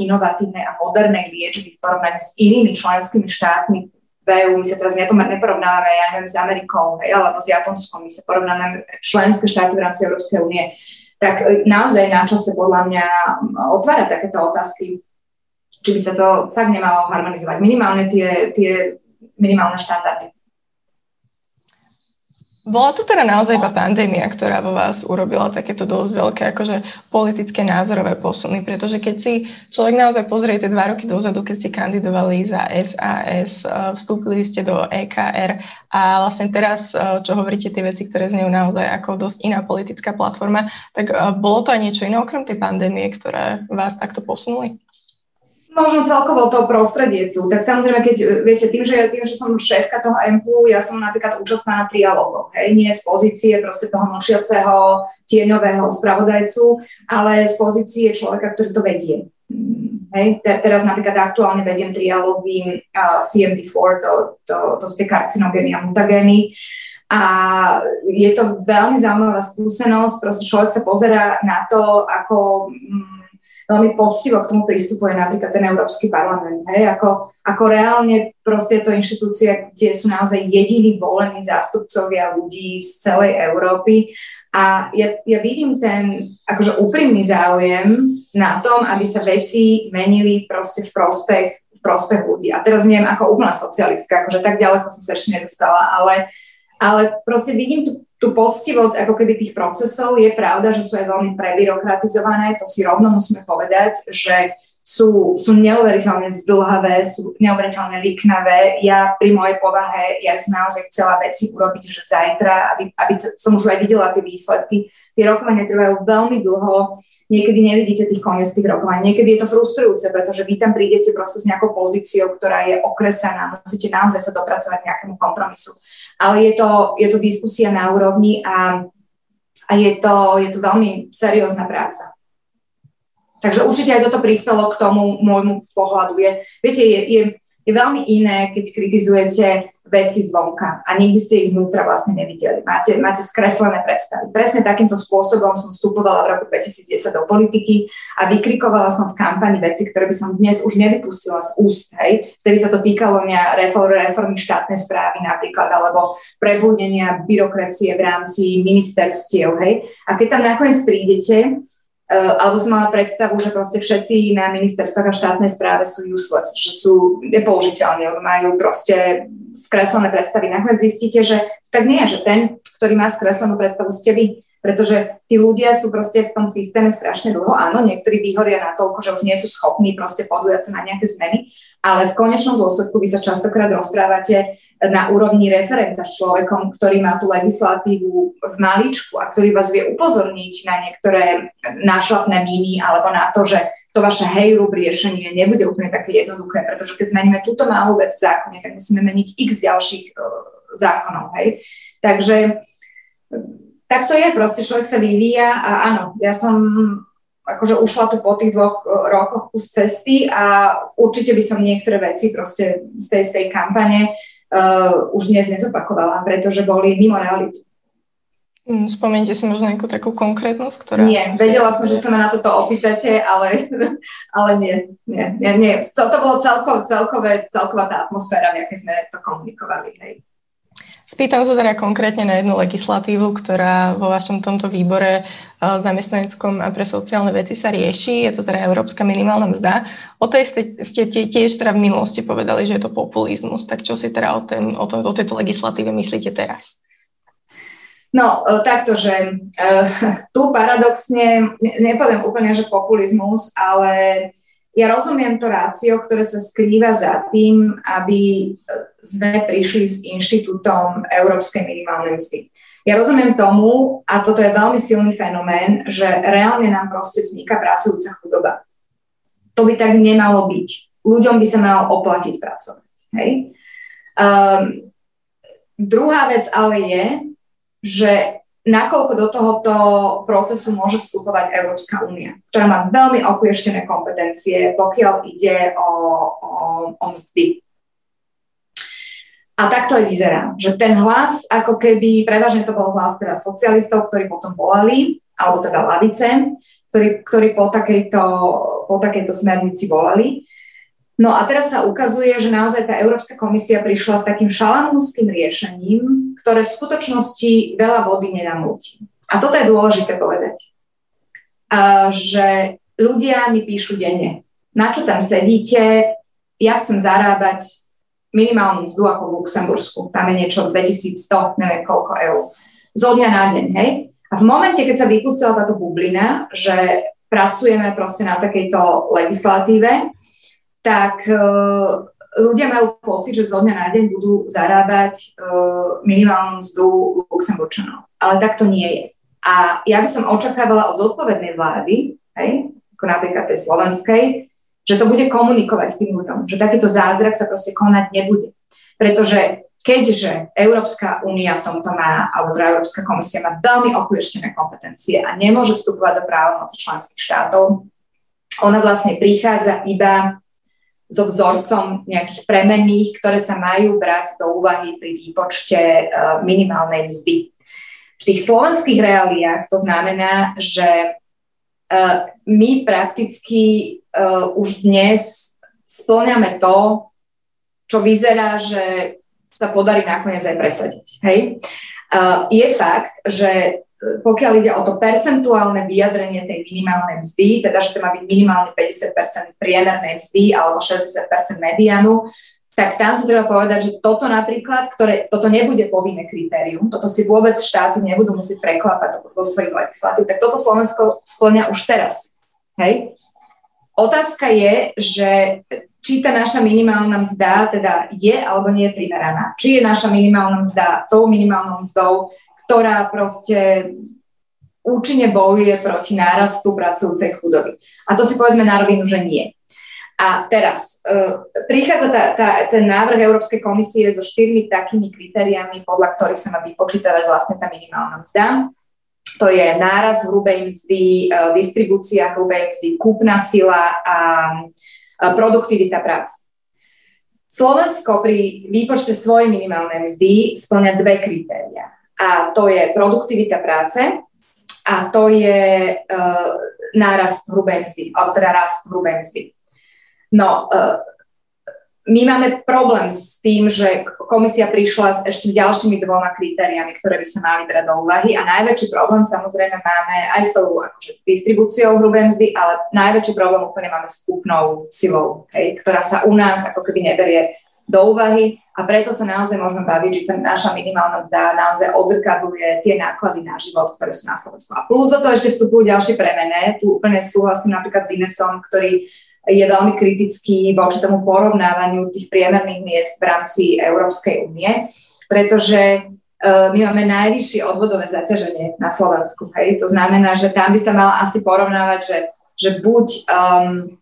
[0.02, 3.95] inovatívnej a modernej liečby v porovnaní s inými členskými štátmi
[4.26, 8.12] v EU, my sa teraz neporovnávame, ja neviem, s Amerikou hej, alebo s Japonskom, my
[8.12, 8.66] sa porovnáme
[9.00, 10.74] členské štáty v rámci Európskej únie,
[11.22, 13.06] tak e, naozaj na čase podľa mňa
[13.72, 15.00] otvárať takéto otázky,
[15.86, 17.62] či by sa to fakt nemalo harmonizovať.
[17.62, 19.00] Minimálne tie, tie
[19.38, 20.35] minimálne štandardy.
[22.66, 26.82] Bola to teda naozaj tá pandémia, ktorá vo vás urobila takéto dosť veľké akože
[27.14, 29.34] politické názorové posuny, pretože keď si
[29.70, 34.66] človek naozaj pozrie tie dva roky dozadu, keď ste kandidovali za SAS, eh, vstúpili ste
[34.66, 35.62] do EKR
[35.94, 40.18] a vlastne teraz, eh, čo hovoríte tie veci, ktoré znejú naozaj ako dosť iná politická
[40.18, 40.66] platforma,
[40.98, 44.82] tak eh, bolo to aj niečo iné okrem tej pandémie, ktoré vás takto posunuli?
[45.76, 47.52] Možno celkovo to prostredie tu.
[47.52, 48.16] Tak samozrejme, keď
[48.48, 52.56] viete, tým, že, tým, že som šéfka toho MPU, ja som napríklad účastná na trialógoch,
[52.56, 56.80] hej, nie z pozície proste toho mlčiaceho tieňového spravodajcu,
[57.12, 59.16] ale z pozície človeka, ktorý to vedie.
[59.52, 64.12] Mm, hej, te, teraz napríklad aktuálne vediem trialógy uh, CMD4, to,
[64.48, 66.56] to, to sú tie karcinogény a mutagény.
[67.12, 67.22] A
[68.08, 73.25] je to veľmi zaujímavá skúsenosť, proste človek sa pozera na to, ako mm,
[73.66, 76.66] veľmi poctivo k tomu pristupuje napríklad ten Európsky parlament.
[76.70, 76.86] Hej?
[76.98, 83.42] Ako, ako reálne proste to inštitúcia, kde sú naozaj jediní volení zástupcovia ľudí z celej
[83.42, 84.14] Európy.
[84.56, 90.86] A ja, ja vidím ten akože úprimný záujem na tom, aby sa veci menili proste
[90.86, 92.54] v prospech, v prospech ľudí.
[92.54, 96.32] A teraz neviem, ako úplná socialistka, akože tak ďaleko som sa ešte nedostala, ale,
[96.80, 97.92] ale proste vidím tú,
[98.26, 100.18] tú poctivosť ako keby tých procesov.
[100.18, 105.58] Je pravda, že sú aj veľmi prebyrokratizované, to si rovno musíme povedať, že sú, sú
[105.58, 108.86] neuveriteľne zdlhavé, sú neuveriteľne liknavé.
[108.86, 113.34] Ja pri mojej povahe, ja som naozaj chcela veci urobiť, že zajtra, aby, aby to,
[113.34, 114.94] som už aj videla tie výsledky.
[115.18, 117.02] Tie rokovania trvajú veľmi dlho,
[117.34, 121.42] niekedy nevidíte tých koniec tých rokovaní, niekedy je to frustrujúce, pretože vy tam prídete proste
[121.42, 125.72] s nejakou pozíciou, ktorá je okresaná, musíte naozaj sa dopracovať k nejakému kompromisu.
[126.16, 128.88] Ale je to, je to diskusia na úrovni a,
[129.68, 132.16] a je, to, je to veľmi seriózna práca.
[133.44, 136.18] Takže určite aj toto prispelo k tomu môjmu pohľadu.
[136.18, 136.32] Je,
[136.64, 137.22] viete, je, je,
[137.68, 142.66] je veľmi iné, keď kritizujete veci zvonka a nikdy ste ich znútra vlastne nevideli.
[142.66, 144.34] Máte, máte skreslené predstavy.
[144.34, 147.86] Presne takýmto spôsobom som vstupovala v roku 2010 do politiky
[148.18, 151.94] a vykrikovala som v kampani veci, ktoré by som dnes už nevypustila z úst.
[152.02, 152.34] Hej.
[152.42, 153.22] Vtedy sa to týkalo
[153.94, 159.54] reformy štátnej správy napríklad, alebo prebudenia byrokracie v rámci ministerstiev.
[159.62, 159.86] Hej.
[160.10, 161.62] A keď tam nakoniec prídete,
[162.12, 166.78] alebo som mala predstavu, že proste všetci na ministerstvách a štátnej správe sú useless, že
[166.78, 169.26] sú nepoužiteľní, majú proste
[169.58, 170.54] skreslené predstavy.
[170.54, 171.42] Nakoniec zistíte, že
[171.74, 174.26] tak nie že ten, ktorý má skreslenú predstavu, ste vy
[174.66, 177.54] pretože tí ľudia sú proste v tom systéme strašne dlho.
[177.54, 181.06] Áno, niektorí vyhoria na toľko, že už nie sú schopní proste podujať sa na nejaké
[181.06, 181.54] zmeny,
[181.86, 187.22] ale v konečnom dôsledku vy sa častokrát rozprávate na úrovni referenta s človekom, ktorý má
[187.22, 191.54] tú legislatívu v maličku a ktorý vás vie upozorniť na niektoré
[191.86, 193.62] nášlapné míny alebo na to, že
[193.94, 198.24] to vaše hejrub riešenie nebude úplne také jednoduché, pretože keď zmeníme túto malú vec v
[198.28, 200.24] zákone, tak musíme meniť x ďalších uh,
[200.76, 201.32] zákonov.
[201.40, 201.64] Hej?
[202.04, 202.66] Takže
[203.86, 206.58] tak to je, proste človek sa vyvíja a áno, ja som
[207.46, 212.02] akože ušla tu po tých dvoch e, rokoch kus cesty a určite by som niektoré
[212.02, 214.18] veci proste z tej, z tej kampane
[214.50, 217.62] uh, už dnes nezopakovala, pretože boli mimo realitu.
[218.66, 221.06] Mm, Spomente si možno nejakú takú konkrétnosť, ktorá...
[221.06, 223.70] Nie, vedela som, že sa ma na toto opýtate, ale,
[224.38, 225.74] ale nie, nie, nie, nie.
[225.94, 229.94] To, to bolo celko, celkové, celková tá atmosféra, v akej sme to komunikovali.
[230.02, 230.25] Hej.
[231.06, 235.26] Spýtam sa teda konkrétne na jednu legislatívu, ktorá vo vašom tomto výbore eh,
[235.62, 238.26] zamestnaneckom a pre sociálne veci sa rieši.
[238.26, 239.86] Je to teda Európska minimálna mzda.
[240.18, 243.70] O tej ste, ste tiež teda v minulosti povedali, že je to populizmus.
[243.70, 246.74] Tak čo si teda o, ten, o, tom, o tejto legislatíve myslíte teraz?
[248.10, 249.88] No, eh, takto, že uh,
[250.34, 254.34] tu paradoxne, nepoviem úplne, že populizmus, ale
[254.76, 258.48] ja rozumiem to rácio, ktoré sa skrýva za tým, aby e,
[259.00, 262.40] sme prišli s inštitútom Európskej minimálnej mzdy.
[262.84, 268.14] Ja rozumiem tomu, a toto je veľmi silný fenomén, že reálne nám proste vzniká pracujúca
[268.20, 268.52] chudoba.
[269.56, 270.70] To by tak nemalo byť.
[271.02, 272.96] Ľuďom by sa malo oplatiť pracovať.
[273.16, 273.32] Hej?
[274.20, 274.92] Um,
[275.80, 277.06] druhá vec ale je,
[277.82, 278.12] že
[278.66, 279.74] nakoľko do tohoto
[280.26, 285.90] procesu môže vstupovať Európska únia, ktorá má veľmi oklieštené kompetencie, pokiaľ ide o,
[286.34, 286.54] o,
[286.98, 287.62] o mzdy.
[289.56, 293.40] A tak to aj vyzerá, že ten hlas, ako keby, prevažne to bol hlas teda
[293.40, 296.60] socialistov, ktorí potom volali, alebo teda lavice,
[296.92, 298.24] ktorí, ktorí po, takejto,
[298.90, 300.44] po takejto smernici volali,
[301.16, 306.36] No a teraz sa ukazuje, že naozaj tá Európska komisia prišla s takým šalamúnským riešením,
[306.44, 309.08] ktoré v skutočnosti veľa vody nenamúti.
[309.32, 310.76] A toto je dôležité povedať.
[311.72, 314.44] A, že ľudia mi píšu denne,
[314.76, 316.20] na čo tam sedíte,
[316.60, 317.88] ja chcem zarábať
[318.36, 322.40] minimálnu mzdu ako v Luxembursku, tam je niečo 2100, neviem koľko eur,
[322.92, 323.90] zo dňa na deň, hej?
[324.32, 330.15] A v momente, keď sa vypustila táto bublina, že pracujeme proste na takejto legislatíve,
[330.86, 332.06] tak uh,
[332.38, 336.86] ľudia majú pocit, že zo dňa na deň budú zarábať uh, minimálnu mzdu
[337.26, 338.06] Luxemburčanov.
[338.22, 339.04] Ale tak to nie je.
[339.42, 342.52] A ja by som očakávala od zodpovednej vlády, hej,
[342.98, 344.24] ako napríklad tej slovenskej,
[344.86, 348.54] že to bude komunikovať tým ľuďom, že takýto zázrak sa proste konať nebude.
[349.02, 355.22] Pretože keďže Európska únia v tomto má, alebo teda Európska komisia má veľmi oklieštené kompetencie
[355.22, 357.86] a nemôže vstupovať do právomoci členských štátov,
[358.66, 360.42] ona vlastne prichádza iba
[361.06, 366.06] so vzorcom nejakých premenných, ktoré sa majú brať do úvahy pri výpočte e,
[366.42, 367.54] minimálnej mzdy.
[368.16, 371.10] V tých slovenských reáliách to znamená, že e,
[372.50, 373.88] my prakticky e,
[374.58, 375.54] už dnes
[375.86, 377.06] splňame to,
[377.86, 379.16] čo vyzerá, že
[379.54, 381.08] sa podarí nakoniec aj presadiť.
[381.22, 381.40] Hej?
[382.50, 388.04] Je fakt, že pokiaľ ide o to percentuálne vyjadrenie tej minimálnej mzdy, teda že to
[388.04, 392.28] má byť minimálne 50% priemernej mzdy alebo 60% medianu,
[392.76, 397.24] tak tam si treba povedať, že toto napríklad, ktoré, toto nebude povinné kritérium, toto si
[397.24, 402.36] vôbec štáty nebudú musieť preklapať do svojich legislatív, tak toto Slovensko splňa už teraz.
[402.76, 403.16] Hej?
[403.96, 405.32] Otázka je, že
[406.04, 409.56] či tá naša minimálna mzda teda je alebo nie je primeraná.
[409.58, 413.94] Či je naša minimálna mzda tou minimálnou mzdou, ktorá proste
[414.86, 417.82] účinne bojuje proti nárastu pracujúcej chudoby.
[418.06, 419.58] A to si povedzme na rovinu, že nie.
[420.16, 426.16] A teraz uh, prichádza tá, tá, ten návrh Európskej komisie so štyrmi takými kritériami, podľa
[426.16, 428.72] ktorých sa má vypočítavať vlastne tá minimálna mzda.
[429.44, 434.18] To je náraz hrubej mzdy, uh, distribúcia hrubej mzdy, kúpna sila a
[434.56, 436.48] uh, produktivita práce.
[437.52, 444.00] Slovensko pri výpočte svojej minimálnej mzdy splňa dve kritéria a to je produktivita práce
[444.86, 446.56] a to je uh,
[446.96, 449.42] nárast hrubej mzdy, alebo teda rast hrubej mzdy.
[450.32, 451.02] No, uh,
[452.06, 457.26] my máme problém s tým, že komisia prišla s ešte ďalšími dvoma kritériami, ktoré by
[457.26, 461.98] sa mali brať do úvahy a najväčší problém samozrejme máme aj s tou akože, distribúciou
[461.98, 466.62] hrubej mzdy, ale najväčší problém úplne máme s kúpnou silou, hej, ktorá sa u nás
[466.62, 471.24] ako keby neberie do úvahy a preto sa naozaj môžeme baviť, že tá naša minimálna
[471.24, 474.74] mzda naozaj odrkadluje tie náklady na život, ktoré sú na Slovensku.
[474.76, 476.76] A plus do toho ešte vstupujú ďalšie premené.
[476.82, 479.08] Tu úplne súhlasím napríklad s Inesom, ktorý
[479.46, 484.90] je veľmi kritický voči tomu porovnávaniu tých priemerných miest v rámci Európskej únie,
[485.30, 489.54] pretože uh, my máme najvyššie odvodové zaťaženie na Slovensku.
[489.54, 489.78] Hej?
[489.80, 492.18] To znamená, že tam by sa mala asi porovnávať, že,
[492.58, 493.96] že buď um,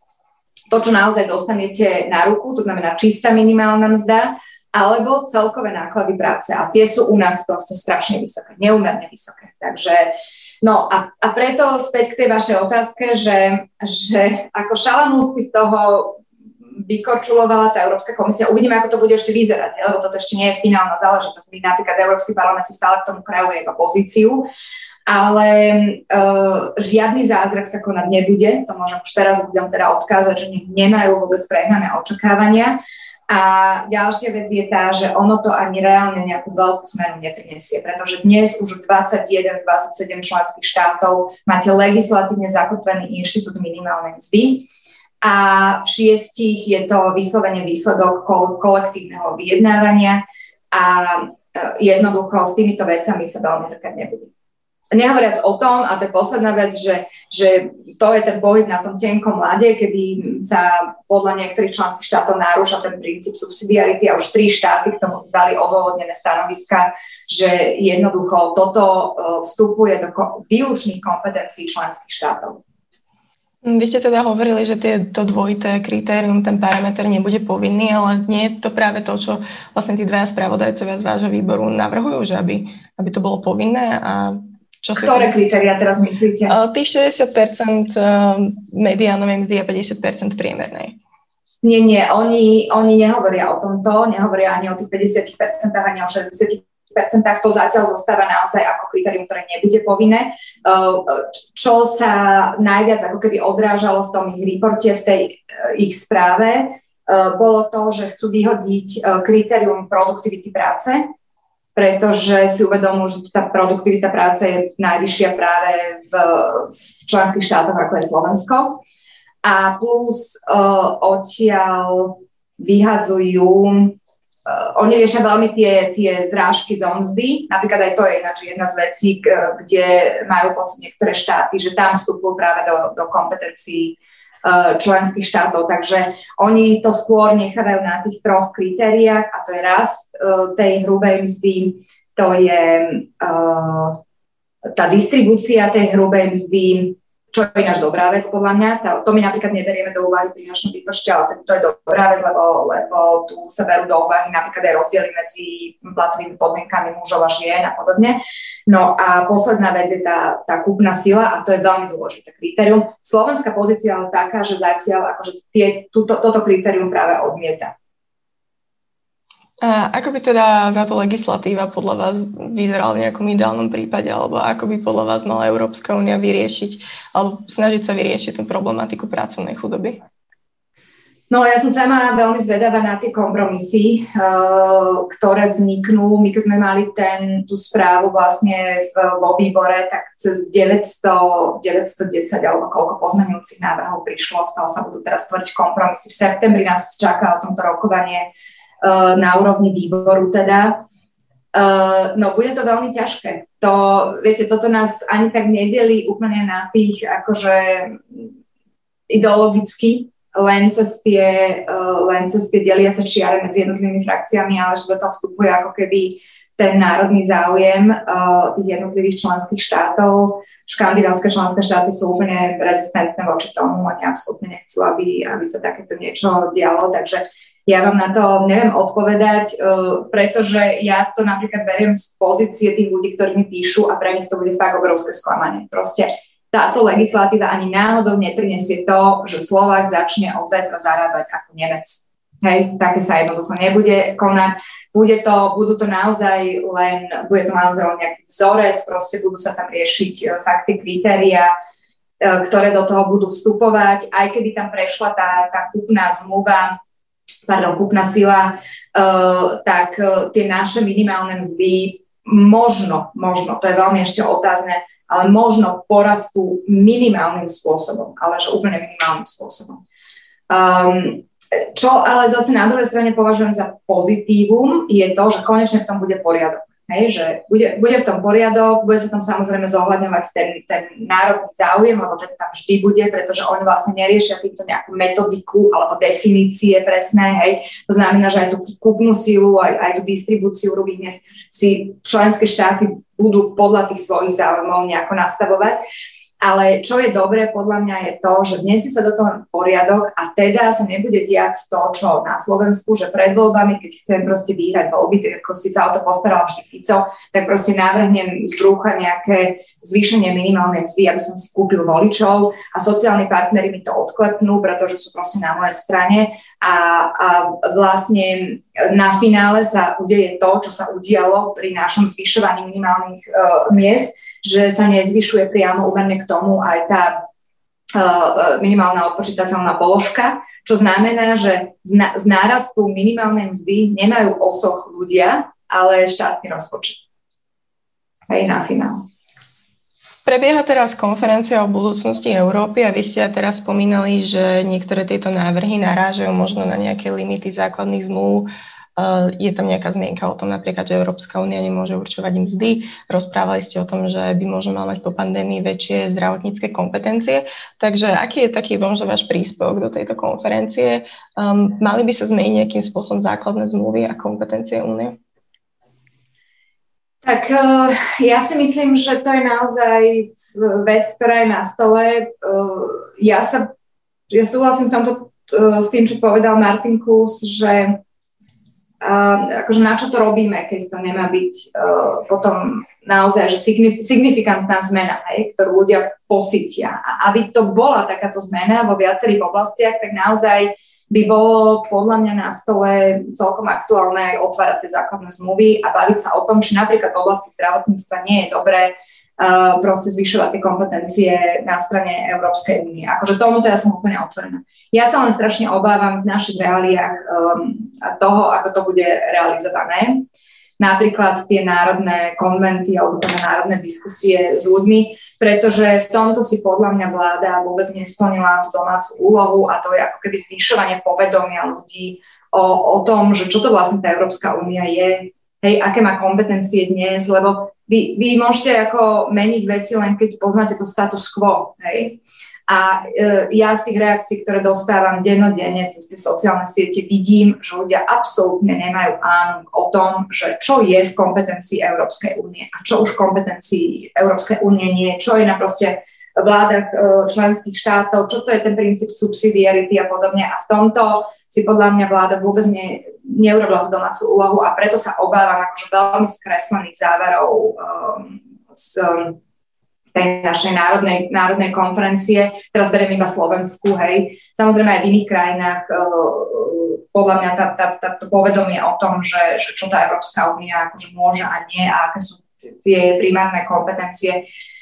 [0.74, 4.42] to, čo naozaj dostanete na ruku, to znamená čistá minimálna mzda,
[4.74, 6.50] alebo celkové náklady práce.
[6.50, 9.54] A tie sú u nás proste strašne vysoké, neumerne vysoké.
[9.62, 10.18] Takže
[10.64, 15.80] No a, a preto späť k tej vašej otázke, že, že ako šalamúsky z toho
[16.88, 18.48] vykorčulovala tá Európska komisia.
[18.48, 21.52] Uvidíme, ako to bude ešte vyzerať, lebo toto ešte nie je finálna záležitosť.
[21.52, 24.48] Napríklad Európsky parlament si stále k tomu krajuje iba pozíciu
[25.04, 25.50] ale
[26.08, 28.52] uh, žiadny zázrak sa konať nebude.
[28.68, 32.80] To môžem už teraz ľuďom teda odkázať, že nemajú vôbec prehnané očakávania.
[33.28, 33.40] A
[33.88, 38.60] ďalšia vec je tá, že ono to ani reálne nejakú veľkú zmenu neprinesie, pretože dnes
[38.60, 39.26] už 21
[39.58, 44.68] z 27 členských štátov máte legislatívne zakotvený inštitút minimálnej mzdy
[45.24, 45.36] a
[45.80, 48.28] v šiestich je to vyslovene výsledok
[48.60, 50.28] kolektívneho vyjednávania
[50.68, 51.20] a e,
[51.80, 54.33] jednoducho s týmito vecami sa veľmi hrkať nebude.
[54.94, 58.82] Nehovoriac o tom, a to je posledná vec, že, že to je ten pohyb na
[58.86, 64.30] tom tenkom lade, kedy sa podľa niektorých členských štátov narúša ten princíp subsidiarity a už
[64.30, 66.94] tri štáty k tomu dali odôvodnené stanoviska,
[67.26, 69.06] že jednoducho toto e,
[69.46, 70.08] vstupuje do
[70.46, 72.62] výlučných kompetencií členských štátov.
[73.64, 78.52] Vy ste teda hovorili, že tie, to dvojité kritérium, ten parameter nebude povinný, ale nie
[78.52, 79.40] je to práve to, čo
[79.72, 82.68] vlastne tí dvaja spravodajcovia z vášho výboru navrhujú, že aby,
[83.00, 84.36] aby to bolo povinné a
[84.84, 85.40] čo Ktoré si...
[85.40, 86.52] kritéria teraz myslíte?
[86.52, 88.36] Uh, tých 60% uh,
[88.76, 91.00] mediánovej mzdy a 50% priemernej.
[91.64, 96.68] Nie, nie, oni, oni nehovoria o tomto, nehovoria ani o tých 50%, ani o 60%
[97.40, 100.36] to zatiaľ zostáva naozaj ako kritérium, ktoré nebude povinné.
[101.56, 102.12] Čo sa
[102.60, 105.22] najviac ako keby odrážalo v tom ich reporte, v tej
[105.80, 106.78] ich správe,
[107.40, 110.92] bolo to, že chcú vyhodiť kritérium produktivity práce,
[111.74, 115.74] pretože si uvedomujú, že tá produktivita práce je najvyššia práve
[116.06, 116.12] v,
[116.70, 118.58] v členských štátoch, ako je Slovensko.
[119.44, 122.22] A plus uh, odtiaľ
[122.62, 128.38] vyhadzujú, uh, oni riešia veľmi tie, tie zrážky z omzdy, napríklad aj to je ináč
[128.46, 129.10] jedna z vecí,
[129.60, 129.86] kde
[130.30, 134.13] majú pocit niektoré štáty, že tam vstupujú práve do, do kompetencií Eh,
[134.78, 135.72] členských štátov.
[135.72, 140.74] Takže oni to skôr nechávajú na tých troch kritériách a to je rast eh, tej
[140.84, 141.56] hrubej mzdy,
[142.14, 142.64] to je
[143.08, 143.88] eh,
[144.64, 146.96] tá distribúcia tej hrubej mzdy,
[147.34, 148.70] čo je ináč dobrá vec podľa mňa.
[148.86, 152.14] To, to my napríklad neberieme do úvahy pri našom výpočte, ale to, to je dobrá
[152.14, 155.46] vec, lebo, lebo tu sa berú do úvahy napríklad aj rozdiely medzi
[155.82, 158.22] platovými podmienkami mužov a žien a podobne.
[158.70, 162.86] No a posledná vec je tá, tá kúpna sila a to je veľmi dôležité kritérium.
[163.02, 167.82] Slovenská pozícia je taká, že zatiaľ akože tie, túto, toto kritérium práve odmieta.
[169.64, 172.16] A ako by teda táto legislatíva podľa vás
[172.52, 176.72] vyzerala v nejakom ideálnom prípade, alebo ako by podľa vás mala Európska únia vyriešiť,
[177.16, 180.04] alebo snažiť sa vyriešiť tú problematiku pracovnej chudoby?
[181.32, 186.20] No ja som sama veľmi zvedavá na tie kompromisy, uh, ktoré vzniknú.
[186.20, 192.38] My keď sme mali ten, tú správu vlastne v, vo výbore, tak cez 900, 910
[192.44, 196.12] alebo koľko pozmenujúcich návrhov prišlo, z toho sa budú teraz tvoriť kompromisy.
[196.12, 198.36] V septembri nás čaká o tomto rokovanie
[199.16, 200.84] na úrovni výboru teda.
[201.54, 203.46] Uh, no bude to veľmi ťažké.
[203.62, 203.74] To,
[204.26, 207.94] viete, toto nás ani tak nedeli úplne na tých akože
[209.06, 214.90] ideologicky, len cez tie, uh, len cez tie deliace čiare medzi jednotlivými frakciami, ale že
[214.90, 216.02] do toho vstupuje ako keby
[216.58, 220.42] ten národný záujem uh, tých jednotlivých členských štátov.
[220.66, 225.94] Škandinávské členské štáty sú úplne rezistentné voči tomu, oni absolútne nechcú, aby, aby sa takéto
[226.02, 227.30] niečo dialo, takže
[227.64, 232.92] ja vám na to neviem odpovedať, uh, pretože ja to napríklad beriem z pozície tých
[232.92, 235.72] ľudí, ktorí mi píšu a pre nich to bude fakt obrovské sklamanie.
[235.72, 236.20] Proste
[236.54, 241.88] táto legislatíva ani náhodou neprinesie to, že Slovák začne od zajtra zarábať ako Nemec.
[242.44, 244.60] Hej, také sa jednoducho nebude konať.
[244.92, 249.56] Bude to, budú to naozaj len, bude to naozaj len nejaký vzorec, proste budú sa
[249.56, 251.56] tam riešiť e, fakty, kritéria,
[252.20, 256.84] e, ktoré do toho budú vstupovať, aj keby tam prešla tá, tá kúpna zmluva,
[257.44, 264.00] pardon, kúpna sila, uh, tak uh, tie naše minimálne mzdy možno, možno, to je veľmi
[264.00, 269.84] ešte otázne, ale možno porastú minimálnym spôsobom, ale že úplne minimálnym spôsobom.
[270.48, 271.28] Um,
[271.78, 276.02] čo ale zase na druhej strane považujem za pozitívum, je to, že konečne v tom
[276.02, 276.66] bude poriadok.
[276.94, 281.50] Hej, že bude, bude v tom poriadok, bude sa tam samozrejme zohľadňovať ten, ten národný
[281.50, 286.78] záujem, lebo ten tam vždy bude, pretože oni vlastne neriešia týmto nejakú metodiku alebo definície
[286.86, 287.28] presné.
[287.42, 287.52] Hej.
[287.90, 292.46] To znamená, že aj tú kúpnu sílu, aj, aj tú distribúciu rubých miest si členské
[292.46, 295.86] štáty budú podľa tých svojich záujmov nejako nastavovať.
[296.44, 300.36] Ale čo je dobré podľa mňa je to, že vniesie sa do toho poriadok a
[300.36, 304.92] teda sa nebude diať to, čo na Slovensku, že pred voľbami, keď chcem proste vyhrať
[304.92, 309.00] voľby, tak ako si sa o to postaral vždy Fico, tak proste navrhnem z brúcha
[309.00, 314.60] nejaké zvýšenie minimálnej mzdy, aby som si kúpil voličov a sociálni partnery mi to odklepnú,
[314.60, 316.36] pretože sú proste na mojej strane.
[316.60, 316.76] A,
[317.08, 317.28] a
[317.72, 318.60] vlastne
[318.92, 324.12] na finále sa udeje to, čo sa udialo pri našom zvyšovaní minimálnych uh, miest,
[324.44, 327.04] že sa nezvyšuje priamo úmerne k tomu aj tá
[327.96, 336.06] uh, minimálna odpočítateľná položka, čo znamená, že z, nárastu minimálnej mzdy nemajú osoch ľudia, ale
[336.06, 337.08] štátny rozpočet.
[338.28, 339.14] Hej, na finál.
[340.24, 345.84] Prebieha teraz konferencia o budúcnosti Európy a vy ste teraz spomínali, že niektoré tieto návrhy
[345.84, 348.48] narážajú možno na nejaké limity základných zmluv
[349.42, 352.70] je tam nejaká zmienka o tom napríklad, že Európska únia nemôže určovať im mzdy.
[353.10, 357.50] Rozprávali ste o tom, že by možno mať po pandémii väčšie zdravotnícke kompetencie.
[357.82, 361.10] Takže aký je taký možno váš príspevok do tejto konferencie?
[361.34, 365.18] Um, mali by sa zmeniť nejakým spôsobom základné zmluvy a kompetencie únie?
[367.26, 367.90] Tak uh,
[368.22, 370.02] ja si myslím, že to je naozaj
[370.86, 372.06] vec, ktorá je na stole.
[372.46, 373.74] Uh, ja sa
[374.30, 375.34] ja súhlasím tomto
[375.82, 378.00] s tým, čo povedal Martin Kus, že
[379.04, 383.60] akože na čo to robíme, keď to nemá byť uh, potom naozaj že
[384.00, 387.04] signifikantná zmena, hej, ktorú ľudia pocítia.
[387.04, 390.72] A aby to bola takáto zmena vo viacerých oblastiach, tak naozaj
[391.14, 396.20] by bolo podľa mňa na stole celkom aktuálne aj otvárať tie základné zmluvy a baviť
[396.24, 398.98] sa o tom, či napríklad v oblasti zdravotníctva nie je dobré
[399.44, 401.34] uh, proste zvyšovať tie kompetencie
[401.68, 403.04] na strane Európskej únie.
[403.04, 404.64] Akože tomuto ja som úplne otvorená.
[404.96, 407.76] Ja sa len strašne obávam v našich reáliách um,
[408.24, 410.24] toho, ako to bude realizované.
[410.82, 416.98] Napríklad tie národné konventy alebo teda národné diskusie s ľuďmi, pretože v tomto si podľa
[416.98, 422.26] mňa vláda vôbec nesplnila tú domácu úlohu a to je ako keby zvyšovanie povedomia ľudí
[422.50, 422.64] o,
[423.00, 425.32] o tom, že čo to vlastne tá Európska únia je,
[425.64, 430.76] hej, aké má kompetencie dnes, lebo vy, vy môžete ako meniť veci len keď poznáte
[430.76, 432.20] to status quo, hej.
[432.64, 437.76] A e, ja z tých reakcií, ktoré dostávam dennodenne cez tie sociálne siete, vidím, že
[437.76, 443.04] ľudia absolútne nemajú áno o tom, že čo je v kompetencii Európskej únie a čo
[443.04, 446.08] už v kompetencii Európskej únie nie, čo je na proste
[446.42, 446.96] vládach e,
[447.30, 450.42] členských štátov, čo to je ten princíp subsidiarity a podobne.
[450.50, 454.98] A v tomto si podľa mňa vláda vôbec ne, neurobila tú domácu úlohu a preto
[454.98, 458.42] sa obávam akože veľmi skreslených záverov um,
[458.74, 459.38] z um,
[460.10, 462.50] tej našej národnej, národnej konferencie.
[462.74, 464.34] Teraz beriem iba Slovensku, hej.
[464.58, 466.34] Samozrejme aj v iných krajinách uh,
[467.14, 470.90] podľa mňa tá, tá, tá, to povedomie o tom, že, že čo tá Európska únia
[470.90, 472.42] akože môže a nie a aké sú
[472.82, 474.73] tie primárne kompetencie, uh,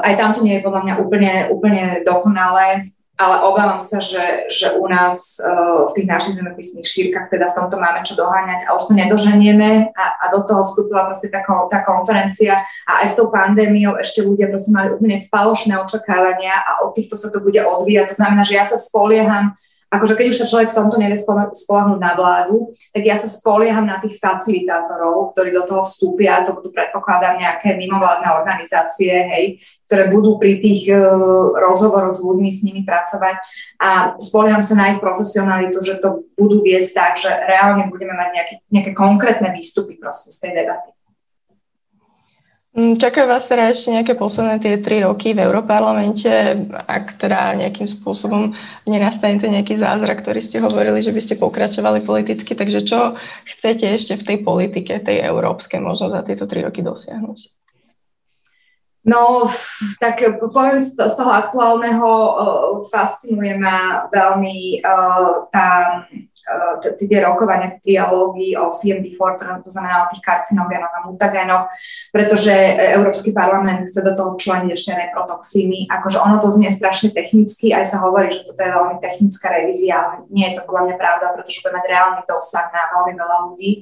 [0.00, 4.76] aj tam to nie je podľa mňa úplne, úplne dokonalé ale obávam sa, že, že
[4.76, 8.76] u nás uh, v tých našich zemepisných šírkach teda v tomto máme čo doháňať a
[8.76, 11.40] už to nedoženieme a, a do toho vstúpila proste tá,
[11.72, 16.84] tá konferencia a aj s tou pandémiou ešte ľudia proste mali úplne falošné očakávania a
[16.84, 18.12] od týchto sa to bude odvíjať.
[18.12, 19.56] To znamená, že ja sa spolieham
[19.86, 21.14] akože keď už sa človek v tomto nevie
[21.54, 26.58] spolahnúť na vládu, tak ja sa spolieham na tých facilitátorov, ktorí do toho vstúpia, to
[26.58, 29.44] budú predpokladám nejaké mimovládne organizácie, hej,
[29.86, 30.98] ktoré budú pri tých uh,
[31.54, 33.36] rozhovoroch s ľuďmi s nimi pracovať
[33.78, 38.28] a spolieham sa na ich profesionalitu, že to budú viesť tak, že reálne budeme mať
[38.34, 40.95] nejaké, nejaké konkrétne výstupy proste z tej debaty.
[42.76, 46.28] Mm, čakajú vás teda ešte nejaké posledné tie tri roky v Európarlamente,
[46.84, 48.52] ak teda nejakým spôsobom
[48.84, 53.16] nenastane nejaký zázrak, ktorý ste hovorili, že by ste pokračovali politicky, takže čo
[53.48, 57.48] chcete ešte v tej politike, tej európskej možno za tieto tri roky dosiahnuť?
[59.08, 59.48] No,
[59.96, 62.08] tak poviem z toho aktuálneho,
[62.92, 64.84] fascinuje ma veľmi
[65.48, 65.68] tá
[66.98, 71.64] tie rokovania, tie dialógy o CMD4, to znamená o tých karcinogénoch a mutagénoch,
[72.12, 72.52] pretože
[72.92, 75.88] Európsky parlament chce do toho včleniť ešte reprotoxíny.
[75.88, 79.96] Akože ono to znie strašne technicky, aj sa hovorí, že toto je veľmi technická revízia,
[79.96, 83.36] ale nie je to podľa mňa pravda, pretože bude mať reálny dosah na veľmi veľa
[83.50, 83.72] ľudí.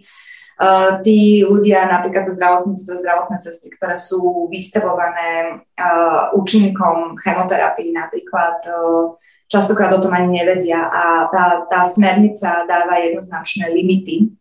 [0.54, 8.62] Uh, tí ľudia, napríklad v zdravotníctve, zdravotné sestry, ktoré sú vystavované uh, účinkom chemoterapii, napríklad
[8.70, 9.18] uh,
[9.49, 14.32] častokrát o tom ani nevedia a tá, tá smernica dáva jednoznačné limity,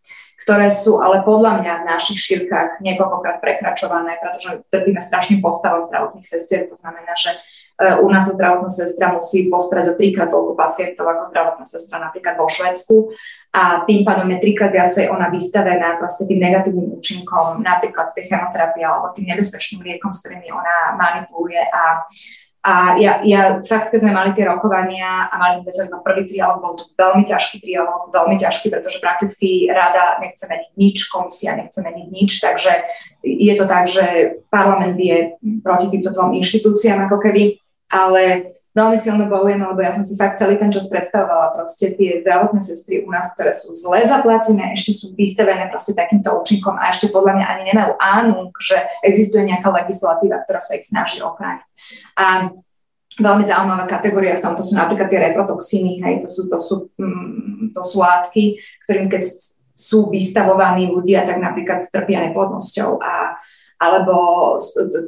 [0.44, 6.28] ktoré sú ale podľa mňa v našich šírkach niekoľkokrát prekračované, pretože trpíme strašným podstavom zdravotných
[6.28, 6.68] sestier.
[6.68, 11.08] To znamená, že e, u nás sa zdravotná sestra musí postarať o trikrát toľko pacientov
[11.08, 13.16] ako zdravotná sestra napríklad vo Švedsku
[13.56, 18.84] a tým pádom je trikrát viacej ona vystavená proste tým negatívnym účinkom, napríklad tej chemoterapie
[18.84, 22.04] alebo tým nebezpečným liekom, s ktorými ona manipuluje a
[22.64, 26.64] a ja, ja fakt, keď sme mali tie rokovania a mali sme zatiaľ prvý trialog,
[26.64, 31.84] bol to veľmi ťažký trialog, veľmi ťažký, pretože prakticky rada nechce meniť nič, komisia nechce
[31.84, 32.88] meniť nič, takže
[33.20, 37.60] je to tak, že parlament je proti týmto dvom inštitúciám ako keby,
[37.92, 42.26] ale veľmi silno bojujeme, lebo ja som si fakt celý ten čas predstavovala proste tie
[42.26, 46.90] zdravotné sestry u nás, ktoré sú zle zaplatené, ešte sú vystavené proste takýmto účinkom a
[46.90, 51.68] ešte podľa mňa ani nemajú ánu, že existuje nejaká legislatíva, ktorá sa ich snaží ochrániť.
[52.18, 52.50] A
[53.22, 57.78] veľmi zaujímavá kategória v tomto sú napríklad tie reprotoxíny, hej, to sú, to sú, mm,
[57.78, 58.58] to sú látky,
[58.90, 59.22] ktorým keď
[59.74, 63.38] sú vystavovaní ľudia, tak napríklad trpia neplodnosťou a
[63.84, 64.16] alebo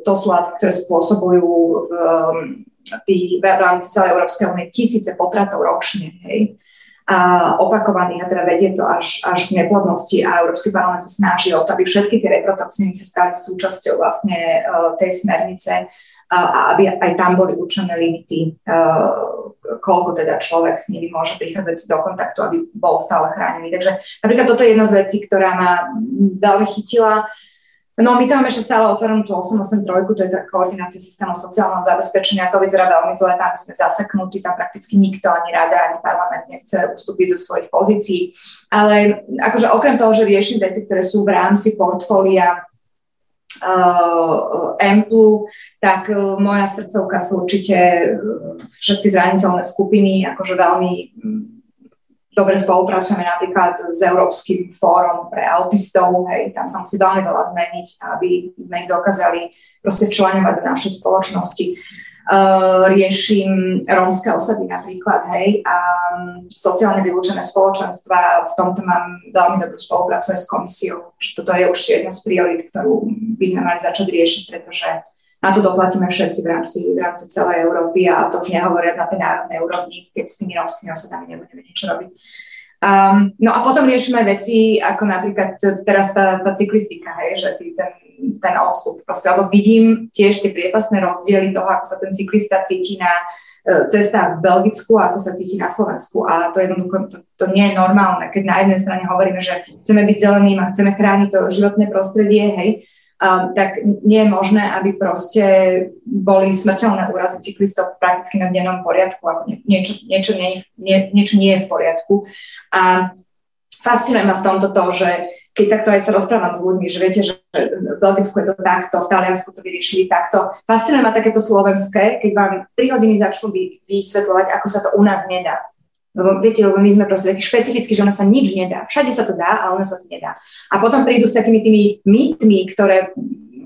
[0.04, 1.48] to sú látky, ktoré spôsobujú
[1.88, 1.92] v,
[3.06, 6.56] tých, v rámci celej Európskej únie tisíce potratov ročne, hej,
[7.06, 11.54] a opakovaných a teda vedie to až, až k neplodnosti a Európsky parlament sa snaží
[11.54, 15.86] o to, aby všetky tie reprotoxíny sa stali súčasťou vlastne uh, tej smernice
[16.26, 18.58] a aby aj tam boli určené limity,
[19.62, 23.70] koľko teda človek s nimi môže prichádzať do kontaktu, aby bol stále chránený.
[23.70, 25.72] Takže napríklad toto je jedna z vecí, ktorá ma
[26.42, 27.30] veľmi chytila.
[27.96, 31.80] No my tam máme ešte stále otvorenú tú 883, to je tá koordinácia systémov sociálneho
[31.80, 36.44] zabezpečenia, to vyzerá veľmi zle, tam sme zaseknutí, tam prakticky nikto, ani rada, ani parlament
[36.52, 38.36] nechce ustúpiť zo svojich pozícií.
[38.68, 42.68] Ale akože okrem toho, že riešim veci, ktoré sú v rámci portfólia
[43.64, 44.76] uh,
[45.80, 50.92] tak uh, moja srdcovka sú určite uh, všetky zraniteľné skupiny, akože veľmi
[51.24, 51.55] um,
[52.36, 57.88] dobre spolupracujeme napríklad s Európskym fórom pre autistov, hej, tam sa musí veľmi veľa zmeniť,
[58.12, 58.30] aby
[58.60, 59.42] sme ich dokázali
[59.80, 61.66] proste včlenovať do našej spoločnosti.
[62.26, 65.78] Uh, riešim rómske osady napríklad, hej, a
[66.50, 71.78] sociálne vylúčené spoločenstva, v tomto mám veľmi dobrú spoluprácu s komisiou, že toto je už
[71.86, 73.06] jedna z priorit, ktorú
[73.38, 74.90] by sme mali začať riešiť, pretože
[75.46, 79.06] na to doplatíme všetci v rámci, v rámci celej Európy a to už nehovoria na
[79.06, 82.10] tej národnej úrovni, keď s tými rómskymi osadami nebudeme niečo robiť.
[82.82, 87.78] Um, no a potom riešime veci ako napríklad teraz tá, tá cyklistika, hej, že tý,
[87.78, 87.94] ten
[88.42, 89.04] ten odstup.
[89.04, 93.90] Proste, lebo vidím tiež tie priepasné rozdiely toho, ako sa ten cyklista cíti na e,
[93.92, 96.24] cestách v Belgicku ako sa cíti na Slovensku.
[96.30, 100.06] A to jednoducho to, to nie je normálne, keď na jednej strane hovoríme, že chceme
[100.06, 102.70] byť zeleným a chceme chrániť to životné prostredie, hej,
[103.56, 105.46] tak nie je možné, aby proste
[106.06, 111.36] boli smrteľné úrazy cyklistov prakticky na dennom poriadku, ako nie, niečo, niečo, nie, nie, niečo
[111.40, 112.14] nie je v poriadku.
[112.76, 113.14] A
[113.80, 115.10] fascinuje ma v tomto to, že
[115.56, 119.00] keď takto aj sa rozprávam s ľuďmi, že viete, že v Belgicku je to takto,
[119.00, 120.52] v Taliansku to vyriešili takto.
[120.68, 125.02] Fascinuje ma takéto slovenské, keď vám 3 hodiny začnú vy, vysvetľovať, ako sa to u
[125.02, 125.64] nás nedá.
[126.16, 128.88] Lebo viete, lebo my sme proste takí špecificky, že ona sa nič nedá.
[128.88, 130.40] Všade sa to dá, ale ona sa to nedá.
[130.72, 133.12] A potom prídu s takými tými mýtmi, ktoré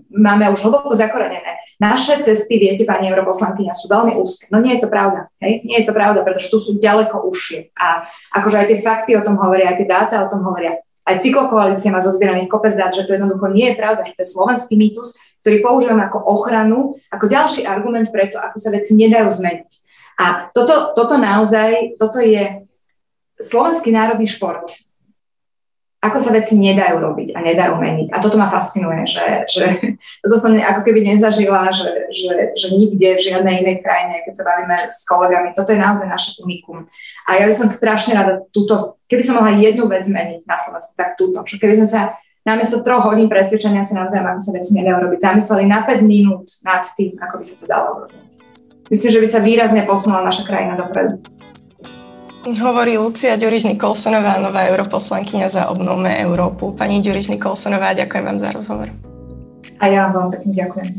[0.09, 1.61] máme už hlboko zakorenené.
[1.79, 4.51] Naše cesty, viete, pani europoslankyňa, sú veľmi úzke.
[4.51, 5.31] No nie je to pravda.
[5.39, 5.63] Hej?
[5.63, 7.71] Nie je to pravda, pretože tu sú ďaleko užšie.
[7.77, 8.03] A
[8.35, 10.81] akože aj tie fakty o tom hovoria, aj tie dáta o tom hovoria.
[11.07, 14.33] Aj cyklokoalícia má zozbieraných kopec dát, že to jednoducho nie je pravda, že to je
[14.35, 19.88] slovenský mýtus, ktorý používame ako ochranu, ako ďalší argument preto, ako sa veci nedajú zmeniť.
[20.19, 22.67] A toto, toto naozaj, toto je
[23.39, 24.67] slovenský národný šport
[25.99, 28.07] ako sa veci nedajú robiť a nedajú meniť.
[28.15, 29.63] A toto ma fascinuje, že, že
[30.23, 34.47] toto som ako keby nezažila, že, že, že nikde v žiadnej inej krajine, keď sa
[34.47, 36.87] bavíme s kolegami, toto je naozaj naše unikum.
[37.27, 40.95] A ja by som strašne rada túto, keby som mohla jednu vec zmeniť na Slovensku,
[40.95, 41.43] tak túto.
[41.43, 42.01] Že keby sme sa
[42.47, 46.47] namiesto troch hodín presvedčenia sa navzájom, ako sa veci nedajú robiť, zamysleli na 5 minút
[46.63, 48.28] nad tým, ako by sa to dalo robiť.
[48.89, 51.21] Myslím, že by sa výrazne posunula naša krajina dopredu.
[52.39, 56.73] Hovorí Lucia Ďuriš Nikolsonová, nová europoslankyňa za Obnovme Európu.
[56.73, 58.89] Pani Ďuriš Nikolsonová, ďakujem vám za rozhovor.
[59.77, 60.89] A ja vám pekne ďakujem.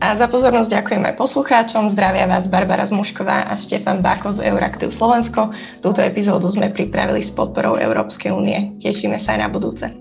[0.00, 1.92] A za pozornosť ďakujem aj poslucháčom.
[1.92, 5.52] Zdravia vás Barbara Zmušková a Štefan Báko z Euraktiv Slovensko.
[5.84, 8.80] Túto epizódu sme pripravili s podporou Európskej únie.
[8.80, 9.92] Tešíme sa aj na budúce.